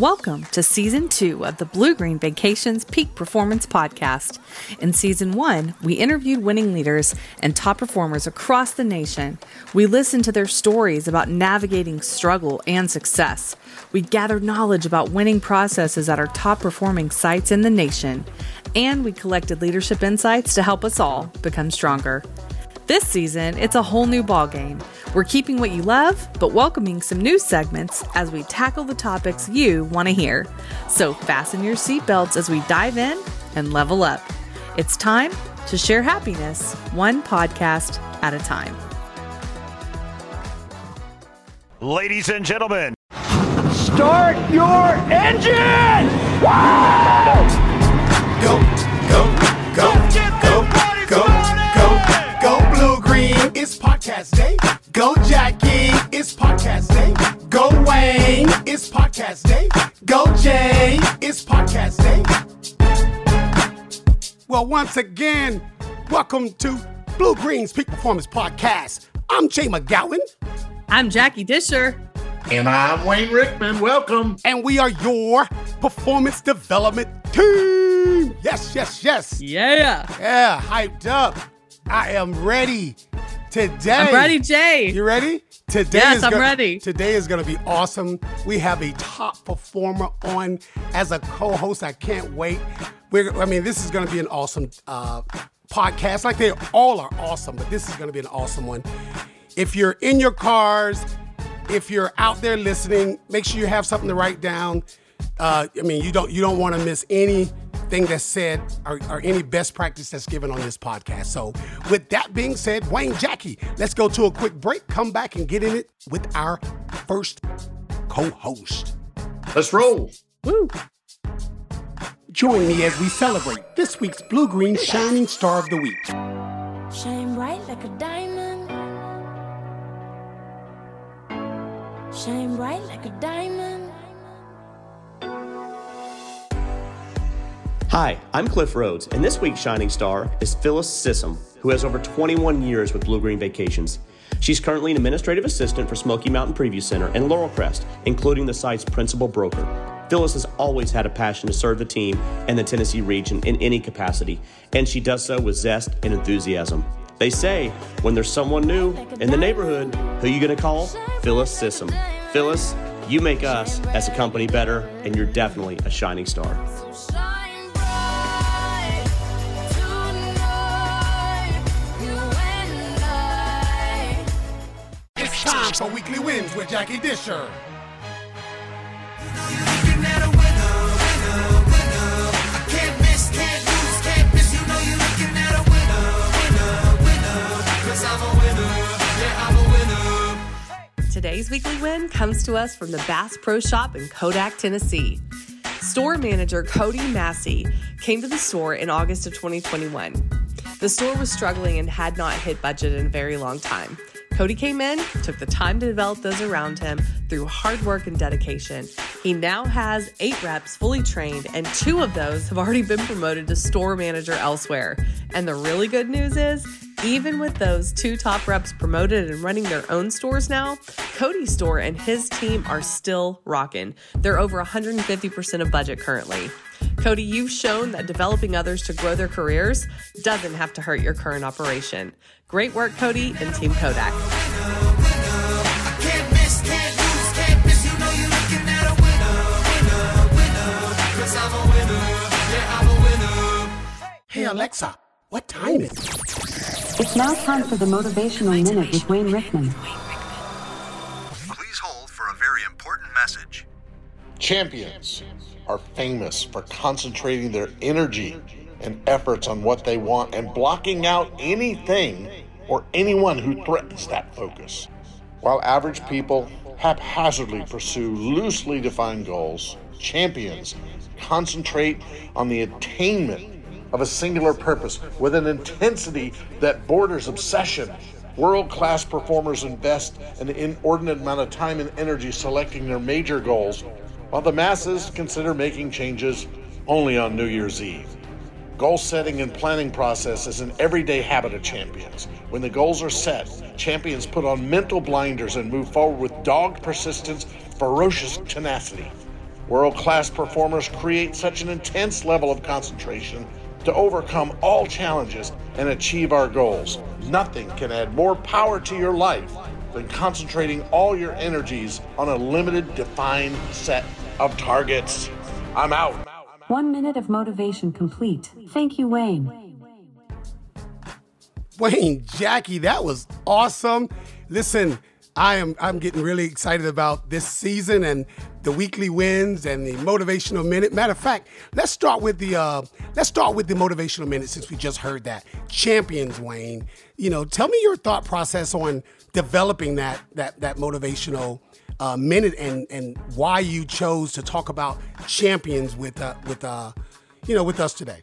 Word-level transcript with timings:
Welcome 0.00 0.44
to 0.52 0.62
season 0.62 1.10
two 1.10 1.44
of 1.44 1.58
the 1.58 1.66
Blue 1.66 1.94
Green 1.94 2.18
Vacations 2.18 2.86
Peak 2.86 3.14
Performance 3.14 3.66
Podcast. 3.66 4.38
In 4.80 4.94
season 4.94 5.32
one, 5.32 5.74
we 5.82 5.92
interviewed 5.92 6.42
winning 6.42 6.72
leaders 6.72 7.14
and 7.42 7.54
top 7.54 7.76
performers 7.76 8.26
across 8.26 8.72
the 8.72 8.82
nation. 8.82 9.38
We 9.74 9.84
listened 9.84 10.24
to 10.24 10.32
their 10.32 10.46
stories 10.46 11.06
about 11.06 11.28
navigating 11.28 12.00
struggle 12.00 12.62
and 12.66 12.90
success. 12.90 13.56
We 13.92 14.00
gathered 14.00 14.42
knowledge 14.42 14.86
about 14.86 15.10
winning 15.10 15.38
processes 15.38 16.08
at 16.08 16.18
our 16.18 16.28
top 16.28 16.60
performing 16.60 17.10
sites 17.10 17.52
in 17.52 17.60
the 17.60 17.68
nation. 17.68 18.24
And 18.74 19.04
we 19.04 19.12
collected 19.12 19.60
leadership 19.60 20.02
insights 20.02 20.54
to 20.54 20.62
help 20.62 20.82
us 20.82 20.98
all 20.98 21.26
become 21.42 21.70
stronger. 21.70 22.22
This 22.90 23.06
season, 23.06 23.56
it's 23.56 23.76
a 23.76 23.82
whole 23.84 24.06
new 24.06 24.24
ballgame. 24.24 24.82
We're 25.14 25.22
keeping 25.22 25.58
what 25.58 25.70
you 25.70 25.80
love, 25.80 26.28
but 26.40 26.50
welcoming 26.50 27.00
some 27.00 27.20
new 27.20 27.38
segments 27.38 28.04
as 28.16 28.32
we 28.32 28.42
tackle 28.42 28.82
the 28.82 28.96
topics 28.96 29.48
you 29.48 29.84
want 29.84 30.08
to 30.08 30.12
hear. 30.12 30.44
So 30.88 31.14
fasten 31.14 31.62
your 31.62 31.76
seatbelts 31.76 32.36
as 32.36 32.50
we 32.50 32.58
dive 32.62 32.98
in 32.98 33.16
and 33.54 33.72
level 33.72 34.02
up. 34.02 34.20
It's 34.76 34.96
time 34.96 35.30
to 35.68 35.78
share 35.78 36.02
happiness, 36.02 36.74
one 36.90 37.22
podcast 37.22 38.02
at 38.24 38.34
a 38.34 38.40
time. 38.40 38.76
Ladies 41.80 42.28
and 42.28 42.44
gentlemen, 42.44 42.94
Start 43.70 44.36
your 44.50 44.96
engine! 45.12 46.08
Go, 46.40 47.59
green. 53.10 53.34
It's 53.56 53.76
podcast 53.76 54.36
day. 54.36 54.56
Go 54.92 55.16
Jackie. 55.26 55.90
It's 56.16 56.32
podcast 56.32 56.88
day. 56.88 57.12
Go 57.48 57.68
Wayne. 57.82 58.48
It's 58.66 58.88
podcast 58.88 59.42
day. 59.48 59.68
Go 60.04 60.24
Jay. 60.36 60.96
It's 61.20 61.44
podcast 61.44 61.96
day. 61.98 62.22
Well, 64.46 64.64
once 64.66 64.96
again, 64.96 65.60
welcome 66.08 66.52
to 66.54 66.78
Blue 67.18 67.34
Green's 67.34 67.72
Peak 67.72 67.88
Performance 67.88 68.28
Podcast. 68.28 69.06
I'm 69.28 69.48
Jay 69.48 69.66
McGowan, 69.66 70.20
I'm 70.88 71.10
Jackie 71.10 71.44
Disher. 71.44 72.00
And 72.52 72.68
I'm 72.68 73.04
Wayne 73.04 73.32
Rickman. 73.32 73.80
Welcome. 73.80 74.36
and 74.44 74.62
we 74.62 74.78
are 74.78 74.90
your 74.90 75.46
performance 75.80 76.40
development 76.40 77.08
team. 77.32 78.36
Yes, 78.42 78.72
yes, 78.74 79.02
yes. 79.02 79.40
Yeah. 79.40 80.06
Yeah, 80.20 80.60
hyped 80.60 81.06
up. 81.06 81.36
I 81.90 82.10
am 82.12 82.44
ready 82.44 82.94
today. 83.50 83.92
I'm 83.92 84.14
ready, 84.14 84.38
Jay. 84.38 84.90
You 84.92 85.02
ready? 85.02 85.42
Today 85.68 85.98
Yes, 85.98 86.18
is 86.18 86.24
I'm 86.24 86.30
gonna- 86.30 86.42
ready. 86.42 86.78
Today 86.78 87.14
is 87.14 87.26
going 87.26 87.42
to 87.42 87.46
be 87.46 87.56
awesome. 87.66 88.18
We 88.46 88.58
have 88.58 88.80
a 88.82 88.92
top 88.92 89.44
performer 89.44 90.08
on 90.24 90.60
as 90.94 91.10
a 91.12 91.18
co-host. 91.18 91.82
I 91.82 91.92
can't 91.92 92.32
wait. 92.34 92.58
We're, 93.10 93.36
I 93.40 93.44
mean, 93.44 93.64
this 93.64 93.84
is 93.84 93.90
going 93.90 94.06
to 94.06 94.12
be 94.12 94.20
an 94.20 94.28
awesome 94.28 94.70
uh, 94.86 95.22
podcast. 95.70 96.24
Like 96.24 96.38
they 96.38 96.52
all 96.72 97.00
are 97.00 97.10
awesome, 97.18 97.56
but 97.56 97.68
this 97.70 97.88
is 97.88 97.96
going 97.96 98.08
to 98.08 98.12
be 98.12 98.20
an 98.20 98.26
awesome 98.26 98.66
one. 98.66 98.82
If 99.56 99.74
you're 99.74 99.96
in 100.00 100.20
your 100.20 100.32
cars, 100.32 101.04
if 101.68 101.90
you're 101.90 102.12
out 102.18 102.40
there 102.40 102.56
listening, 102.56 103.18
make 103.28 103.44
sure 103.44 103.60
you 103.60 103.66
have 103.66 103.84
something 103.84 104.08
to 104.08 104.14
write 104.14 104.40
down. 104.40 104.84
Uh, 105.40 105.66
I 105.78 105.82
mean, 105.82 106.02
you 106.04 106.12
don't 106.12 106.30
you 106.30 106.40
don't 106.40 106.58
want 106.58 106.74
to 106.76 106.84
miss 106.84 107.04
anything 107.90 108.08
that's 108.08 108.24
said 108.24 108.60
or, 108.86 109.00
or 109.08 109.20
any 109.24 109.42
best 109.42 109.74
practice 109.74 110.10
that's 110.10 110.26
given 110.26 110.50
on 110.50 110.60
this 110.60 110.78
podcast. 110.78 111.26
So, 111.26 111.52
with 111.90 112.08
that 112.10 112.32
being 112.32 112.54
said, 112.56 112.88
Wayne 112.90 113.14
Jackie, 113.16 113.58
let's 113.78 113.94
go 113.94 114.08
to 114.08 114.26
a 114.26 114.30
quick 114.30 114.54
break. 114.54 114.86
Come 114.86 115.10
back 115.10 115.34
and 115.34 115.48
get 115.48 115.64
in 115.64 115.74
it 115.74 115.90
with 116.08 116.34
our 116.36 116.60
first 117.08 117.40
co-host. 118.08 118.96
Let's 119.56 119.72
roll. 119.72 120.10
Woo. 120.44 120.68
Join 122.30 122.68
me 122.68 122.84
as 122.84 122.98
we 123.00 123.08
celebrate 123.08 123.74
this 123.74 123.98
week's 123.98 124.22
Blue 124.22 124.46
Green 124.46 124.76
Shining 124.76 125.26
Star 125.26 125.58
of 125.58 125.68
the 125.68 125.76
Week. 125.76 126.06
Shine 126.94 127.34
bright 127.34 127.60
like 127.66 127.82
a 127.82 127.88
diamond. 127.98 128.70
Shine 132.14 132.54
bright 132.54 132.82
like 132.84 133.04
a 133.04 133.10
diamond. 133.20 133.79
Hi, 137.90 138.20
I'm 138.32 138.46
Cliff 138.46 138.76
Rhodes, 138.76 139.08
and 139.08 139.24
this 139.24 139.40
week's 139.40 139.60
Shining 139.60 139.88
Star 139.88 140.30
is 140.40 140.54
Phyllis 140.54 140.88
Sissom, 140.88 141.36
who 141.58 141.70
has 141.70 141.84
over 141.84 141.98
21 141.98 142.62
years 142.62 142.92
with 142.92 143.04
Blue 143.04 143.20
Green 143.20 143.40
Vacations. 143.40 143.98
She's 144.38 144.60
currently 144.60 144.92
an 144.92 144.96
administrative 144.96 145.44
assistant 145.44 145.88
for 145.88 145.96
Smoky 145.96 146.30
Mountain 146.30 146.54
Preview 146.54 146.80
Center 146.80 147.08
and 147.08 147.28
Laurel 147.28 147.48
Crest, 147.48 147.84
including 148.06 148.46
the 148.46 148.54
site's 148.54 148.84
principal 148.84 149.26
broker. 149.26 150.06
Phyllis 150.08 150.34
has 150.34 150.44
always 150.56 150.92
had 150.92 151.04
a 151.04 151.10
passion 151.10 151.48
to 151.48 151.52
serve 151.52 151.80
the 151.80 151.84
team 151.84 152.16
and 152.46 152.56
the 152.56 152.62
Tennessee 152.62 153.00
region 153.00 153.42
in 153.44 153.60
any 153.60 153.80
capacity, 153.80 154.40
and 154.72 154.86
she 154.86 155.00
does 155.00 155.24
so 155.24 155.40
with 155.40 155.56
zest 155.56 155.88
and 156.04 156.14
enthusiasm. 156.14 156.84
They 157.18 157.28
say 157.28 157.70
when 158.02 158.14
there's 158.14 158.32
someone 158.32 158.68
new 158.68 158.94
in 159.20 159.32
the 159.32 159.36
neighborhood, 159.36 159.92
who 160.20 160.28
you 160.28 160.40
gonna 160.40 160.54
call? 160.54 160.86
Phyllis 161.22 161.60
Sissom. 161.60 161.90
Phyllis, 162.30 162.72
you 163.08 163.20
make 163.20 163.42
us 163.42 163.84
as 163.86 164.06
a 164.06 164.14
company 164.14 164.46
better, 164.46 164.82
and 165.02 165.16
you're 165.16 165.26
definitely 165.26 165.76
a 165.84 165.90
shining 165.90 166.24
star. 166.24 166.54
It's 175.82 175.94
weekly 175.94 176.18
wins 176.18 176.54
with 176.54 176.68
Jackie 176.68 176.98
Disher. 176.98 177.48
Today's 191.10 191.50
weekly 191.50 191.76
win 191.80 192.10
comes 192.10 192.42
to 192.44 192.56
us 192.56 192.76
from 192.76 192.90
the 192.90 192.98
Bass 193.06 193.38
Pro 193.40 193.58
Shop 193.58 193.96
in 193.96 194.06
Kodak, 194.08 194.58
Tennessee. 194.58 195.18
Store 195.80 196.18
manager 196.18 196.62
Cody 196.62 197.06
Massey 197.08 197.66
came 198.02 198.20
to 198.20 198.28
the 198.28 198.36
store 198.36 198.74
in 198.74 198.90
August 198.90 199.26
of 199.26 199.32
2021. 199.32 200.12
The 200.80 200.88
store 200.90 201.16
was 201.16 201.32
struggling 201.32 201.78
and 201.78 201.88
had 201.88 202.18
not 202.18 202.34
hit 202.34 202.60
budget 202.60 202.92
in 202.92 203.06
a 203.06 203.08
very 203.08 203.38
long 203.38 203.60
time. 203.60 203.96
Cody 204.32 204.54
came 204.54 204.80
in, 204.80 204.98
took 205.22 205.38
the 205.38 205.46
time 205.46 205.78
to 205.80 205.86
develop 205.86 206.20
those 206.22 206.40
around 206.40 206.78
him 206.78 206.98
through 207.28 207.46
hard 207.46 207.80
work 207.82 208.06
and 208.06 208.18
dedication. 208.18 208.88
He 209.22 209.34
now 209.34 209.64
has 209.64 210.12
eight 210.18 210.42
reps 210.42 210.76
fully 210.76 211.02
trained, 211.02 211.46
and 211.52 211.66
two 211.66 212.02
of 212.02 212.14
those 212.14 212.48
have 212.48 212.56
already 212.56 212.82
been 212.82 213.00
promoted 213.00 213.46
to 213.48 213.56
store 213.56 213.96
manager 213.96 214.32
elsewhere. 214.32 214.96
And 215.34 215.46
the 215.46 215.54
really 215.54 215.88
good 215.88 216.08
news 216.08 216.36
is, 216.36 216.66
even 217.04 217.38
with 217.38 217.54
those 217.56 217.92
two 217.92 218.16
top 218.16 218.46
reps 218.46 218.72
promoted 218.72 219.30
and 219.30 219.42
running 219.42 219.64
their 219.64 219.90
own 219.90 220.10
stores 220.10 220.48
now, 220.48 220.76
Cody's 221.16 221.52
store 221.52 221.78
and 221.78 222.00
his 222.00 222.28
team 222.28 222.64
are 222.66 222.82
still 222.82 223.40
rocking. 223.44 223.94
They're 224.16 224.38
over 224.38 224.62
150% 224.62 225.60
of 225.60 225.70
budget 225.70 225.98
currently. 225.98 226.50
Cody, 227.00 227.22
you've 227.22 227.50
shown 227.50 227.92
that 227.92 228.06
developing 228.06 228.54
others 228.54 228.82
to 228.82 228.92
grow 228.92 229.14
their 229.14 229.26
careers 229.26 229.86
doesn't 230.22 230.52
have 230.52 230.70
to 230.74 230.82
hurt 230.82 231.00
your 231.00 231.14
current 231.14 231.44
operation. 231.44 232.12
Great 232.46 232.74
work, 232.74 232.94
Cody 232.98 233.34
and 233.40 233.54
Team 233.54 233.72
Kodak. 233.72 234.12
Hey 244.28 244.44
Alexa, 244.44 244.94
what 245.30 245.48
time 245.48 245.80
is 245.80 245.92
it? 245.92 247.00
It's 247.00 247.16
now 247.16 247.32
time 247.34 247.64
for 247.64 247.76
the 247.76 247.86
Motivational 247.86 248.62
Minute 248.62 248.92
with 248.92 249.08
Wayne 249.08 249.32
Rickman. 249.32 249.70
please 251.48 251.78
hold 251.82 252.10
for 252.10 252.28
a 252.28 252.34
very 252.34 252.62
important 252.64 253.08
message. 253.14 253.66
Champions 254.38 255.22
are 255.70 255.78
famous 255.94 256.42
for 256.42 256.62
concentrating 256.62 257.52
their 257.52 257.68
energy 257.80 258.36
and 258.80 259.00
efforts 259.06 259.46
on 259.46 259.62
what 259.62 259.84
they 259.84 259.96
want 259.96 260.34
and 260.34 260.52
blocking 260.52 261.06
out 261.06 261.32
anything 261.38 262.28
or 262.66 262.84
anyone 262.92 263.38
who 263.38 263.64
threatens 263.64 264.08
that 264.08 264.34
focus. 264.34 264.88
While 265.42 265.60
average 265.62 266.04
people 266.08 266.50
haphazardly 266.76 267.64
pursue 267.70 268.16
loosely 268.16 268.80
defined 268.80 269.26
goals, 269.26 269.76
champions 269.96 270.74
concentrate 271.20 272.02
on 272.34 272.48
the 272.48 272.62
attainment 272.62 273.62
of 273.92 274.00
a 274.00 274.06
singular 274.06 274.54
purpose 274.54 274.98
with 275.20 275.36
an 275.36 275.46
intensity 275.46 276.32
that 276.58 276.84
borders 276.88 277.28
obsession. 277.28 277.88
World 278.36 278.70
class 278.70 279.04
performers 279.04 279.62
invest 279.62 280.18
an 280.40 280.48
inordinate 280.48 281.18
amount 281.18 281.40
of 281.40 281.50
time 281.50 281.78
and 281.78 281.92
energy 281.96 282.32
selecting 282.32 282.88
their 282.88 282.98
major 282.98 283.38
goals, 283.38 283.84
while 284.30 284.42
the 284.42 284.52
masses 284.52 285.10
consider 285.14 285.52
making 285.52 285.90
changes 285.90 286.46
only 286.86 287.18
on 287.18 287.34
New 287.34 287.46
Year's 287.46 287.82
Eve. 287.82 288.16
Goal 288.78 288.96
setting 288.96 289.40
and 289.40 289.52
planning 289.52 289.90
process 289.90 290.46
is 290.46 290.60
an 290.60 290.72
everyday 290.78 291.20
habit 291.20 291.52
of 291.52 291.62
champions. 291.62 292.26
When 292.48 292.62
the 292.62 292.70
goals 292.70 293.02
are 293.02 293.10
set, 293.10 293.76
champions 293.76 294.26
put 294.26 294.44
on 294.44 294.70
mental 294.70 295.00
blinders 295.00 295.56
and 295.56 295.70
move 295.70 295.92
forward 295.92 296.18
with 296.18 296.44
dogged 296.44 296.82
persistence, 296.82 297.44
ferocious 297.76 298.38
tenacity. 298.48 299.10
World 299.68 299.96
class 299.96 300.30
performers 300.30 300.88
create 300.88 301.34
such 301.34 301.62
an 301.62 301.68
intense 301.68 302.24
level 302.24 302.50
of 302.50 302.62
concentration 302.62 303.46
to 303.84 303.92
overcome 303.94 304.56
all 304.62 304.86
challenges 304.86 305.52
and 305.74 305.88
achieve 305.88 306.32
our 306.32 306.48
goals. 306.48 306.98
Nothing 307.24 307.68
can 307.72 307.90
add 307.90 308.14
more 308.14 308.36
power 308.36 308.80
to 308.80 308.96
your 308.96 309.12
life 309.12 309.52
than 309.92 310.06
concentrating 310.08 310.82
all 310.90 311.16
your 311.16 311.32
energies 311.32 312.00
on 312.16 312.28
a 312.28 312.36
limited, 312.36 312.94
defined 312.94 313.56
set 313.72 314.04
of 314.40 314.56
targets. 314.56 315.28
I'm 315.76 315.92
out. 315.92 316.14
One 316.68 316.90
minute 316.90 317.16
of 317.16 317.28
motivation 317.28 317.92
complete. 317.92 318.50
Thank 318.70 318.98
you, 318.98 319.06
Wayne. 319.06 319.76
Wayne, 321.78 322.24
Jackie, 322.24 322.78
that 322.78 323.04
was 323.04 323.26
awesome. 323.46 324.08
Listen, 324.48 324.98
I 325.36 325.56
am 325.56 325.74
I'm 325.78 325.98
getting 325.98 326.22
really 326.22 326.44
excited 326.44 326.86
about 326.86 327.30
this 327.30 327.46
season 327.46 328.02
and 328.02 328.26
the 328.62 328.72
weekly 328.72 329.08
wins 329.10 329.64
and 329.66 329.86
the 329.86 329.92
motivational 329.94 330.66
minute. 330.66 330.92
Matter 330.92 331.12
of 331.12 331.18
fact, 331.18 331.48
let's 331.74 331.92
start 331.92 332.20
with 332.22 332.38
the 332.38 332.56
uh, 332.56 332.82
let's 333.16 333.28
start 333.28 333.54
with 333.54 333.68
the 333.68 333.74
motivational 333.74 334.26
minute 334.26 334.48
since 334.48 334.70
we 334.70 334.76
just 334.76 334.98
heard 334.98 335.24
that 335.24 335.44
champions, 335.68 336.40
Wayne. 336.40 336.86
You 337.16 337.30
know, 337.30 337.44
tell 337.44 337.68
me 337.68 337.78
your 337.82 337.96
thought 337.96 338.24
process 338.24 338.74
on 338.74 339.02
developing 339.32 339.96
that 339.96 340.20
that 340.34 340.60
that 340.60 340.76
motivational 340.76 341.60
uh, 342.00 342.16
minute 342.16 342.54
and 342.58 342.86
and 342.90 343.16
why 343.36 343.60
you 343.60 343.84
chose 343.84 344.32
to 344.32 344.42
talk 344.42 344.68
about 344.68 344.98
champions 345.28 345.94
with 345.94 346.20
uh, 346.20 346.34
with 346.48 346.64
uh, 346.64 346.92
you 347.46 347.54
know 347.54 347.62
with 347.62 347.78
us 347.78 347.94
today. 347.94 348.20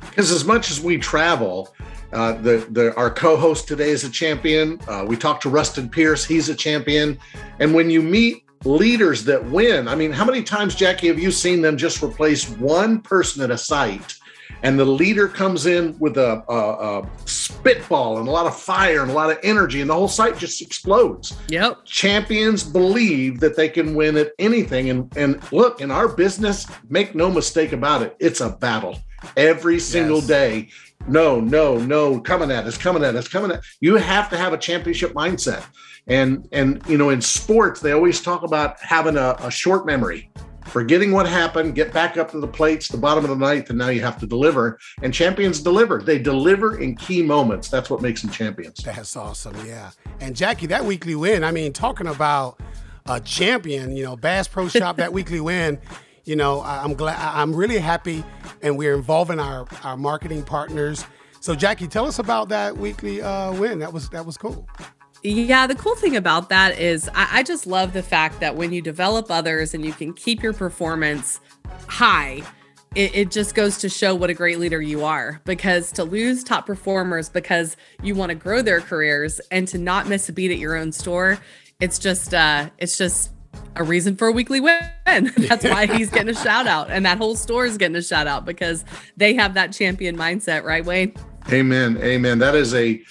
Because 0.00 0.30
as 0.30 0.44
much 0.44 0.70
as 0.70 0.80
we 0.80 0.98
travel, 0.98 1.74
uh, 2.12 2.32
the, 2.34 2.66
the 2.70 2.94
our 2.96 3.10
co-host 3.10 3.68
today 3.68 3.90
is 3.90 4.04
a 4.04 4.10
champion. 4.10 4.80
Uh, 4.86 5.04
we 5.06 5.16
talked 5.16 5.42
to 5.42 5.50
Rustin 5.50 5.88
Pierce; 5.88 6.24
he's 6.24 6.48
a 6.48 6.54
champion. 6.54 7.18
And 7.58 7.74
when 7.74 7.90
you 7.90 8.00
meet 8.00 8.44
leaders 8.64 9.24
that 9.24 9.44
win, 9.46 9.88
I 9.88 9.96
mean, 9.96 10.12
how 10.12 10.24
many 10.24 10.42
times, 10.42 10.74
Jackie, 10.74 11.08
have 11.08 11.18
you 11.18 11.32
seen 11.32 11.62
them 11.62 11.76
just 11.76 12.02
replace 12.02 12.48
one 12.48 13.00
person 13.00 13.42
at 13.42 13.50
a 13.50 13.58
site, 13.58 14.14
and 14.62 14.78
the 14.78 14.84
leader 14.84 15.28
comes 15.28 15.66
in 15.66 15.98
with 15.98 16.16
a, 16.16 16.42
a, 16.48 17.00
a 17.00 17.08
spitball 17.26 18.18
and 18.18 18.28
a 18.28 18.30
lot 18.30 18.46
of 18.46 18.56
fire 18.56 19.02
and 19.02 19.10
a 19.10 19.14
lot 19.14 19.30
of 19.30 19.38
energy, 19.42 19.80
and 19.80 19.90
the 19.90 19.94
whole 19.94 20.08
site 20.08 20.38
just 20.38 20.62
explodes. 20.62 21.36
Yep. 21.48 21.84
Champions 21.84 22.62
believe 22.62 23.40
that 23.40 23.56
they 23.56 23.68
can 23.68 23.94
win 23.94 24.16
at 24.16 24.32
anything, 24.38 24.90
and 24.90 25.12
and 25.16 25.42
look, 25.52 25.80
in 25.80 25.90
our 25.90 26.08
business, 26.08 26.66
make 26.88 27.14
no 27.14 27.30
mistake 27.30 27.72
about 27.72 28.02
it, 28.02 28.16
it's 28.18 28.40
a 28.40 28.50
battle 28.50 28.98
every 29.36 29.78
single 29.78 30.18
Yes. 30.18 30.26
day 30.26 30.68
no, 31.08 31.40
no, 31.40 31.78
no, 31.78 32.20
coming 32.20 32.50
at 32.50 32.64
us, 32.64 32.76
coming 32.76 33.02
at 33.02 33.16
us, 33.16 33.28
coming 33.28 33.50
at. 33.50 33.64
You 33.80 33.96
have 33.96 34.30
to 34.30 34.36
have 34.36 34.52
a 34.52 34.58
championship 34.58 35.12
mindset, 35.14 35.64
and 36.06 36.48
and 36.52 36.82
you 36.86 36.96
know 36.96 37.10
in 37.10 37.20
sports 37.20 37.80
they 37.80 37.92
always 37.92 38.20
talk 38.20 38.42
about 38.42 38.78
having 38.80 39.16
a, 39.16 39.34
a 39.40 39.50
short 39.50 39.86
memory, 39.86 40.30
forgetting 40.72 41.12
what 41.12 41.28
happened, 41.28 41.74
get 41.74 41.92
back 41.92 42.16
up 42.16 42.30
to 42.30 42.40
the 42.40 42.48
plates, 42.48 42.88
the 42.88 42.96
bottom 42.96 43.22
of 43.24 43.30
the 43.30 43.36
ninth, 43.36 43.68
and 43.68 43.78
now 43.78 43.88
you 43.88 44.00
have 44.00 44.18
to 44.18 44.26
deliver. 44.26 44.78
And 45.02 45.12
champions 45.12 45.60
deliver. 45.60 46.02
They 46.02 46.18
deliver 46.18 46.80
in 46.80 46.96
key 46.96 47.22
moments. 47.22 47.68
That's 47.68 47.90
what 47.90 48.00
makes 48.00 48.22
them 48.22 48.30
champions. 48.30 48.78
That's 48.78 49.14
awesome, 49.14 49.54
yeah. 49.66 49.90
And 50.20 50.34
Jackie, 50.34 50.66
that 50.66 50.84
weekly 50.84 51.14
win. 51.14 51.44
I 51.44 51.52
mean, 51.52 51.74
talking 51.74 52.06
about 52.06 52.58
a 53.06 53.20
champion, 53.20 53.94
you 53.94 54.02
know, 54.02 54.16
Bass 54.16 54.48
Pro 54.48 54.68
Shop, 54.68 54.96
that 54.96 55.12
weekly 55.12 55.40
win. 55.40 55.78
You 56.24 56.36
know, 56.36 56.62
I'm 56.62 56.94
glad. 56.94 57.18
I'm 57.18 57.54
really 57.54 57.78
happy, 57.78 58.24
and 58.62 58.78
we're 58.78 58.94
involving 58.94 59.40
our 59.40 59.66
our 59.82 59.96
marketing 59.96 60.44
partners. 60.44 61.04
So, 61.40 61.56
Jackie, 61.56 61.88
tell 61.88 62.06
us 62.06 62.20
about 62.20 62.48
that 62.50 62.76
weekly 62.76 63.20
uh, 63.20 63.52
win. 63.54 63.80
That 63.80 63.92
was 63.92 64.08
that 64.10 64.24
was 64.24 64.38
cool. 64.38 64.66
Yeah, 65.24 65.68
the 65.68 65.76
cool 65.76 65.94
thing 65.94 66.16
about 66.16 66.48
that 66.48 66.78
is 66.78 67.08
I, 67.14 67.28
I 67.38 67.42
just 67.42 67.66
love 67.66 67.92
the 67.92 68.02
fact 68.02 68.40
that 68.40 68.56
when 68.56 68.72
you 68.72 68.82
develop 68.82 69.30
others 69.30 69.72
and 69.72 69.84
you 69.84 69.92
can 69.92 70.12
keep 70.12 70.42
your 70.42 70.52
performance 70.52 71.38
high, 71.86 72.42
it, 72.96 73.14
it 73.14 73.30
just 73.30 73.54
goes 73.54 73.78
to 73.78 73.88
show 73.88 74.14
what 74.14 74.30
a 74.30 74.34
great 74.34 74.58
leader 74.58 74.82
you 74.82 75.04
are. 75.04 75.40
Because 75.44 75.92
to 75.92 76.04
lose 76.04 76.42
top 76.42 76.66
performers 76.66 77.28
because 77.28 77.76
you 78.02 78.14
want 78.16 78.30
to 78.30 78.34
grow 78.34 78.62
their 78.62 78.80
careers 78.80 79.40
and 79.50 79.68
to 79.68 79.78
not 79.78 80.08
miss 80.08 80.28
a 80.28 80.32
beat 80.32 80.50
at 80.50 80.58
your 80.58 80.76
own 80.76 80.90
store, 80.90 81.38
it's 81.80 81.98
just 81.98 82.34
uh 82.34 82.68
it's 82.78 82.98
just 82.98 83.30
a 83.76 83.84
reason 83.84 84.16
for 84.16 84.28
a 84.28 84.32
weekly 84.32 84.60
win. 84.60 84.80
That's 85.36 85.64
why 85.64 85.86
he's 85.86 86.10
getting 86.10 86.30
a 86.30 86.34
shout 86.34 86.66
out 86.66 86.90
and 86.90 87.06
that 87.06 87.18
whole 87.18 87.36
store 87.36 87.64
is 87.64 87.78
getting 87.78 87.96
a 87.96 88.02
shout 88.02 88.26
out 88.26 88.44
because 88.44 88.84
they 89.16 89.34
have 89.34 89.54
that 89.54 89.72
champion 89.72 90.16
mindset, 90.16 90.64
right, 90.64 90.84
Wayne? 90.84 91.14
Amen. 91.50 91.98
Amen. 91.98 92.38
That 92.38 92.54
is 92.54 92.74
a 92.74 92.78
a- 92.78 93.02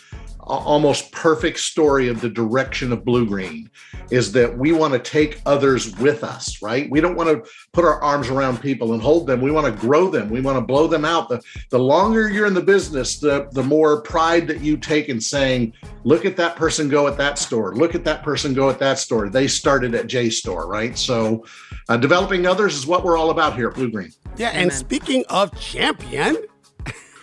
almost 0.52 1.12
perfect 1.12 1.60
story 1.60 2.08
of 2.08 2.22
the 2.22 2.30
direction 2.30 2.92
of 2.92 3.06
blue 3.06 3.26
green 3.26 3.70
is 4.10 4.32
that 4.34 4.58
we 4.58 4.72
want 4.72 4.94
to 4.94 5.00
take 5.00 5.42
others 5.46 5.96
with 5.98 6.24
us 6.24 6.62
right? 6.62 6.90
We 6.90 7.02
don't 7.02 7.16
want 7.16 7.30
to 7.30 7.50
put 7.74 7.86
our 7.86 8.02
arms 8.02 8.30
around 8.30 8.62
people 8.62 8.94
and 8.94 9.02
hold 9.02 9.28
them. 9.28 9.42
We 9.42 9.52
want 9.52 9.74
to 9.74 9.82
grow 9.82 10.10
them. 10.10 10.30
We 10.30 10.42
want 10.42 10.58
to 10.58 10.62
blow 10.62 10.88
them 10.88 11.06
out. 11.06 11.30
The, 11.30 11.42
the 11.70 11.80
longer 11.80 12.30
you're 12.30 12.48
in 12.48 12.54
the 12.54 12.62
business 12.62 13.20
the, 13.20 13.48
the 13.52 13.64
more 13.64 14.02
pride 14.02 14.48
that 14.48 14.62
you 14.62 14.78
take 14.78 15.10
in 15.10 15.22
saying 15.22 15.74
look 16.04 16.26
at 16.26 16.36
that 16.38 16.56
person 16.56 16.90
go 16.90 17.08
at 17.08 17.18
that 17.18 17.38
store. 17.38 17.76
Look 17.76 17.96
at 17.96 18.04
that 18.06 18.24
person 18.24 18.54
go 18.54 18.70
at 18.70 18.80
that 18.80 19.00
store. 19.00 19.30
They 19.30 19.48
started 19.48 19.96
at 19.96 20.08
j 20.08 20.30
store 20.30 20.68
right? 20.68 20.98
So 20.98 21.46
uh, 21.90 21.98
developing 21.98 22.46
others 22.46 22.76
is 22.76 22.88
what 22.88 23.04
we're 23.04 23.18
all 23.18 23.30
about 23.30 23.56
here 23.56 23.70
at 23.70 23.76
blue 23.76 23.92
green. 23.92 24.12
Yeah, 24.38 24.50
and 24.50 24.72
Amen. 24.72 24.72
speaking 24.72 25.26
of 25.30 25.58
champion, 25.60 26.38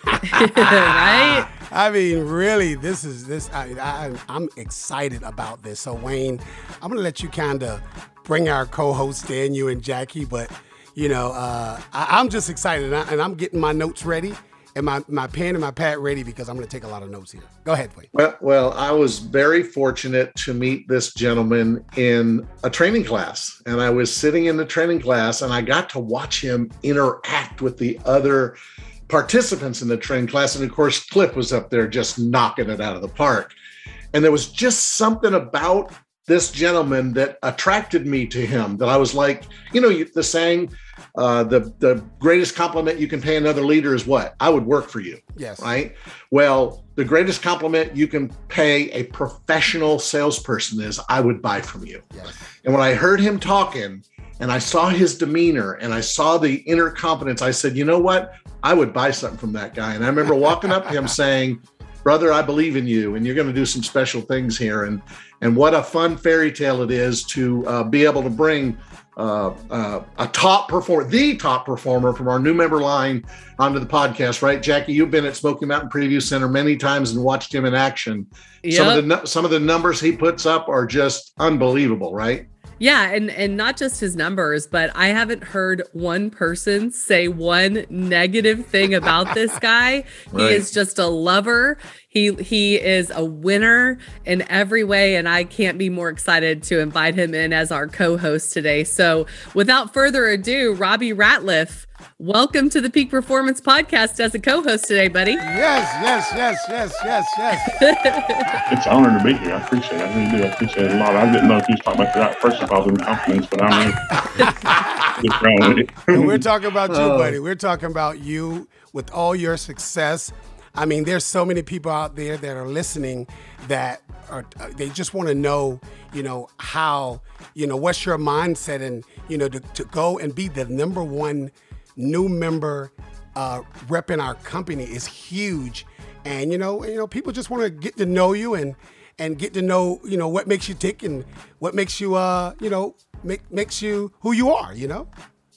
right? 0.05 1.47
I 1.71 1.91
mean, 1.91 2.25
really, 2.25 2.75
this 2.75 3.03
is 3.03 3.27
this. 3.27 3.49
I, 3.51 3.75
I, 3.79 4.15
I'm 4.27 4.49
excited 4.57 5.23
about 5.23 5.63
this. 5.63 5.79
So, 5.79 5.93
Wayne, 5.93 6.39
I'm 6.81 6.89
gonna 6.89 7.01
let 7.01 7.21
you 7.21 7.29
kind 7.29 7.63
of 7.63 7.81
bring 8.23 8.49
our 8.49 8.65
co-host 8.65 9.29
in, 9.29 9.53
you 9.53 9.67
and 9.67 9.81
Jackie. 9.81 10.25
But 10.25 10.51
you 10.95 11.09
know, 11.09 11.31
uh, 11.31 11.79
I, 11.93 12.19
I'm 12.19 12.29
just 12.29 12.49
excited, 12.49 12.85
and, 12.85 12.95
I, 12.95 13.11
and 13.11 13.21
I'm 13.21 13.35
getting 13.35 13.59
my 13.59 13.71
notes 13.71 14.05
ready 14.05 14.33
and 14.75 14.85
my 14.85 15.03
my 15.07 15.27
pen 15.27 15.55
and 15.55 15.61
my 15.61 15.71
pad 15.71 15.97
ready 15.97 16.23
because 16.23 16.49
I'm 16.49 16.55
gonna 16.55 16.67
take 16.67 16.83
a 16.83 16.87
lot 16.87 17.03
of 17.03 17.09
notes 17.09 17.31
here. 17.31 17.41
Go 17.63 17.73
ahead, 17.73 17.95
Wayne. 17.95 18.07
Well, 18.13 18.37
well, 18.41 18.73
I 18.73 18.91
was 18.91 19.19
very 19.19 19.61
fortunate 19.63 20.33
to 20.35 20.53
meet 20.53 20.87
this 20.87 21.13
gentleman 21.13 21.83
in 21.97 22.47
a 22.63 22.69
training 22.69 23.03
class. 23.03 23.61
And 23.65 23.81
I 23.81 23.89
was 23.89 24.13
sitting 24.15 24.45
in 24.45 24.57
the 24.57 24.65
training 24.65 25.01
class 25.01 25.41
and 25.41 25.53
I 25.53 25.61
got 25.61 25.89
to 25.91 25.99
watch 25.99 26.41
him 26.41 26.71
interact 26.83 27.61
with 27.61 27.77
the 27.77 27.99
other 28.05 28.55
participants 29.09 29.81
in 29.81 29.87
the 29.87 29.97
training 29.97 30.27
class. 30.27 30.55
And 30.55 30.63
of 30.63 30.73
course, 30.73 31.05
Cliff 31.05 31.35
was 31.35 31.51
up 31.51 31.69
there 31.69 31.87
just 31.87 32.17
knocking 32.19 32.69
it 32.69 32.79
out 32.79 32.95
of 32.95 33.01
the 33.01 33.07
park. 33.09 33.53
And 34.13 34.23
there 34.23 34.31
was 34.31 34.49
just 34.49 34.97
something 34.97 35.33
about 35.33 35.91
this 36.25 36.51
gentleman 36.51 37.11
that 37.13 37.39
attracted 37.41 38.05
me 38.05 38.27
to 38.27 38.45
him 38.45 38.77
that 38.77 38.87
I 38.87 38.97
was 38.97 39.15
like, 39.15 39.43
you 39.73 39.81
know, 39.81 40.03
the 40.03 40.21
saying, 40.23 40.71
uh, 41.15 41.43
the, 41.43 41.73
the 41.79 42.03
greatest 42.19 42.55
compliment 42.55 42.99
you 42.99 43.07
can 43.07 43.19
pay 43.19 43.35
another 43.35 43.63
leader 43.63 43.95
is 43.95 44.05
what? 44.05 44.35
I 44.39 44.49
would 44.49 44.65
work 44.65 44.89
for 44.89 44.99
you 44.99 45.17
Yes. 45.37 45.59
right? 45.59 45.95
Well, 46.29 46.85
the 46.95 47.03
greatest 47.05 47.41
compliment 47.41 47.95
you 47.95 48.07
can 48.07 48.29
pay 48.47 48.91
a 48.91 49.03
professional 49.05 49.97
salesperson 49.97 50.81
is 50.81 50.99
I 51.09 51.19
would 51.19 51.41
buy 51.41 51.61
from 51.61 51.83
you. 51.85 52.03
Yes. 52.13 52.37
And 52.63 52.73
when 52.73 52.83
I 52.83 52.93
heard 52.93 53.19
him 53.19 53.39
talking 53.39 54.03
and 54.39 54.51
I 54.51 54.59
saw 54.59 54.89
his 54.89 55.17
demeanor 55.17 55.73
and 55.73 55.93
I 55.93 56.01
saw 56.01 56.37
the 56.37 56.55
inner 56.55 56.89
confidence, 56.89 57.41
I 57.41 57.51
said, 57.51 57.75
you 57.75 57.85
know 57.85 57.99
what? 57.99 58.33
I 58.63 58.73
would 58.73 58.93
buy 58.93 59.11
something 59.11 59.37
from 59.37 59.53
that 59.53 59.73
guy. 59.73 59.95
And 59.95 60.03
I 60.03 60.07
remember 60.07 60.35
walking 60.35 60.71
up 60.71 60.87
to 60.87 60.91
him 60.91 61.07
saying, 61.07 61.61
brother, 62.03 62.31
I 62.31 62.41
believe 62.41 62.75
in 62.75 62.87
you 62.87 63.15
and 63.15 63.25
you're 63.25 63.35
going 63.35 63.47
to 63.47 63.53
do 63.53 63.65
some 63.65 63.83
special 63.83 64.21
things 64.21 64.57
here. 64.57 64.85
And, 64.85 65.01
and 65.41 65.55
what 65.55 65.73
a 65.73 65.83
fun 65.83 66.17
fairy 66.17 66.51
tale 66.51 66.81
it 66.81 66.91
is 66.91 67.23
to 67.25 67.65
uh, 67.67 67.83
be 67.83 68.05
able 68.05 68.23
to 68.23 68.29
bring 68.29 68.77
uh, 69.17 69.53
uh, 69.69 70.03
a 70.17 70.27
top 70.27 70.69
performer, 70.69 71.05
the 71.05 71.35
top 71.35 71.65
performer 71.65 72.13
from 72.13 72.29
our 72.29 72.39
new 72.39 72.53
member 72.53 72.79
line 72.79 73.25
onto 73.59 73.77
the 73.77 73.85
podcast, 73.85 74.41
right? 74.41 74.61
Jackie, 74.61 74.93
you've 74.93 75.11
been 75.11 75.25
at 75.25 75.35
Smoky 75.35 75.65
Mountain 75.65 75.89
Preview 75.89 76.21
Center 76.21 76.47
many 76.47 76.77
times 76.77 77.11
and 77.11 77.21
watched 77.21 77.53
him 77.53 77.65
in 77.65 77.73
action. 77.73 78.25
Some 78.69 78.87
of 78.87 79.05
the 79.05 79.25
some 79.25 79.43
of 79.43 79.51
the 79.51 79.59
numbers 79.59 79.99
he 79.99 80.13
puts 80.13 80.45
up 80.45 80.69
are 80.69 80.85
just 80.85 81.33
unbelievable, 81.37 82.13
right? 82.13 82.47
Yeah, 82.79 83.11
and 83.11 83.29
and 83.29 83.57
not 83.57 83.75
just 83.75 83.99
his 83.99 84.15
numbers, 84.15 84.65
but 84.65 84.89
I 84.95 85.07
haven't 85.07 85.43
heard 85.43 85.83
one 85.91 86.29
person 86.29 86.91
say 86.91 87.27
one 87.27 87.85
negative 87.89 88.65
thing 88.65 88.93
about 88.93 89.33
this 89.35 89.59
guy. 89.59 90.05
He 90.35 90.43
is 90.43 90.71
just 90.71 90.97
a 90.97 91.07
lover. 91.07 91.77
He 92.11 92.33
he 92.33 92.75
is 92.81 93.11
a 93.13 93.23
winner 93.23 93.99
in 94.25 94.43
every 94.49 94.83
way 94.83 95.15
and 95.15 95.29
I 95.29 95.43
can't 95.43 95.77
be 95.77 95.91
more 95.91 96.09
excited 96.09 96.63
to 96.63 96.79
invite 96.79 97.13
him 97.13 97.35
in 97.35 97.53
as 97.53 97.71
our 97.71 97.87
co-host 97.87 98.51
today. 98.51 98.83
So, 98.83 99.27
without 99.53 99.93
further 99.93 100.25
ado, 100.27 100.73
Robbie 100.73 101.13
Ratliff, 101.13 101.85
welcome 102.17 102.67
to 102.71 102.81
the 102.81 102.89
Peak 102.89 103.11
Performance 103.11 103.61
podcast 103.61 104.19
as 104.19 104.33
a 104.33 104.39
co-host 104.39 104.85
today, 104.87 105.07
buddy. 105.07 105.33
Yes. 105.33 105.87
Yes. 106.01 106.57
Yes. 106.67 106.93
Yes. 107.05 107.25
Yes. 107.37 107.69
Yes. 107.81 108.49
It's 108.71 108.85
an 108.87 108.91
honor 108.93 109.17
to 109.19 109.23
be 109.23 109.33
here. 109.33 109.53
I 109.53 109.61
appreciate 109.63 110.01
it. 110.01 110.03
I 110.03 110.15
really 110.15 110.37
do. 110.41 110.43
I 110.47 110.51
appreciate 110.51 110.85
it 110.87 110.91
a 110.93 110.95
lot. 110.97 111.15
I 111.15 111.31
didn't 111.31 111.47
know 111.47 111.57
if 111.57 111.67
you 111.69 111.73
was 111.73 111.81
talking 111.81 112.01
about 112.01 112.15
that 112.15 112.39
first 112.41 112.61
of 112.63 112.71
all 112.71 112.89
in 112.89 112.97
confidence, 112.97 113.45
but 113.47 113.61
I'm 113.61 113.91
just 115.23 115.41
wrong 115.43 115.75
with 115.75 115.89
it. 116.07 116.25
We're 116.25 116.37
talking 116.39 116.67
about 116.69 116.89
you, 116.89 116.95
Oh. 116.97 117.17
buddy. 117.19 117.37
We're 117.37 117.53
talking 117.55 117.89
about 117.91 118.19
you 118.19 118.67
with 118.93 119.11
all 119.11 119.35
your 119.35 119.57
success. 119.57 120.31
I 120.75 120.85
mean, 120.85 121.03
there's 121.03 121.25
so 121.25 121.45
many 121.45 121.61
people 121.61 121.91
out 121.91 122.15
there 122.15 122.37
that 122.37 122.57
are 122.57 122.67
listening 122.67 123.27
that 123.67 124.01
are 124.29 124.45
uh, 124.59 124.69
they 124.75 124.89
just 124.89 125.13
want 125.13 125.27
to 125.29 125.35
know, 125.35 125.79
you 126.13 126.23
know, 126.23 126.49
how, 126.57 127.21
you 127.53 127.67
know, 127.67 127.75
what's 127.77 128.05
your 128.05 128.17
mindset 128.17 128.81
and 128.81 129.03
you 129.27 129.37
know 129.37 129.49
to, 129.49 129.59
to 129.59 129.83
go 129.85 130.19
and 130.19 130.33
be 130.33 130.47
the 130.47 130.65
number 130.65 131.03
one 131.03 131.51
new 131.95 132.29
member 132.29 132.91
uh, 133.35 133.61
rep 133.87 134.11
in 134.11 134.19
our 134.19 134.35
company 134.35 134.83
is 134.83 135.05
huge, 135.05 135.85
and 136.25 136.51
you 136.51 136.57
know, 136.57 136.85
you 136.85 136.95
know, 136.95 137.07
people 137.07 137.31
just 137.31 137.49
want 137.49 137.63
to 137.63 137.69
get 137.69 137.97
to 137.97 138.05
know 138.05 138.33
you 138.33 138.53
and 138.53 138.75
and 139.17 139.37
get 139.37 139.53
to 139.53 139.61
know, 139.61 139.99
you 140.03 140.17
know, 140.17 140.27
what 140.27 140.47
makes 140.47 140.69
you 140.69 140.75
tick 140.75 141.03
and 141.03 141.25
what 141.59 141.75
makes 141.75 141.99
you, 141.99 142.15
uh, 142.15 142.53
you 142.59 142.69
know, 142.69 142.95
make 143.23 143.51
makes 143.51 143.81
you 143.81 144.11
who 144.21 144.31
you 144.31 144.51
are, 144.51 144.73
you 144.73 144.87
know. 144.87 145.07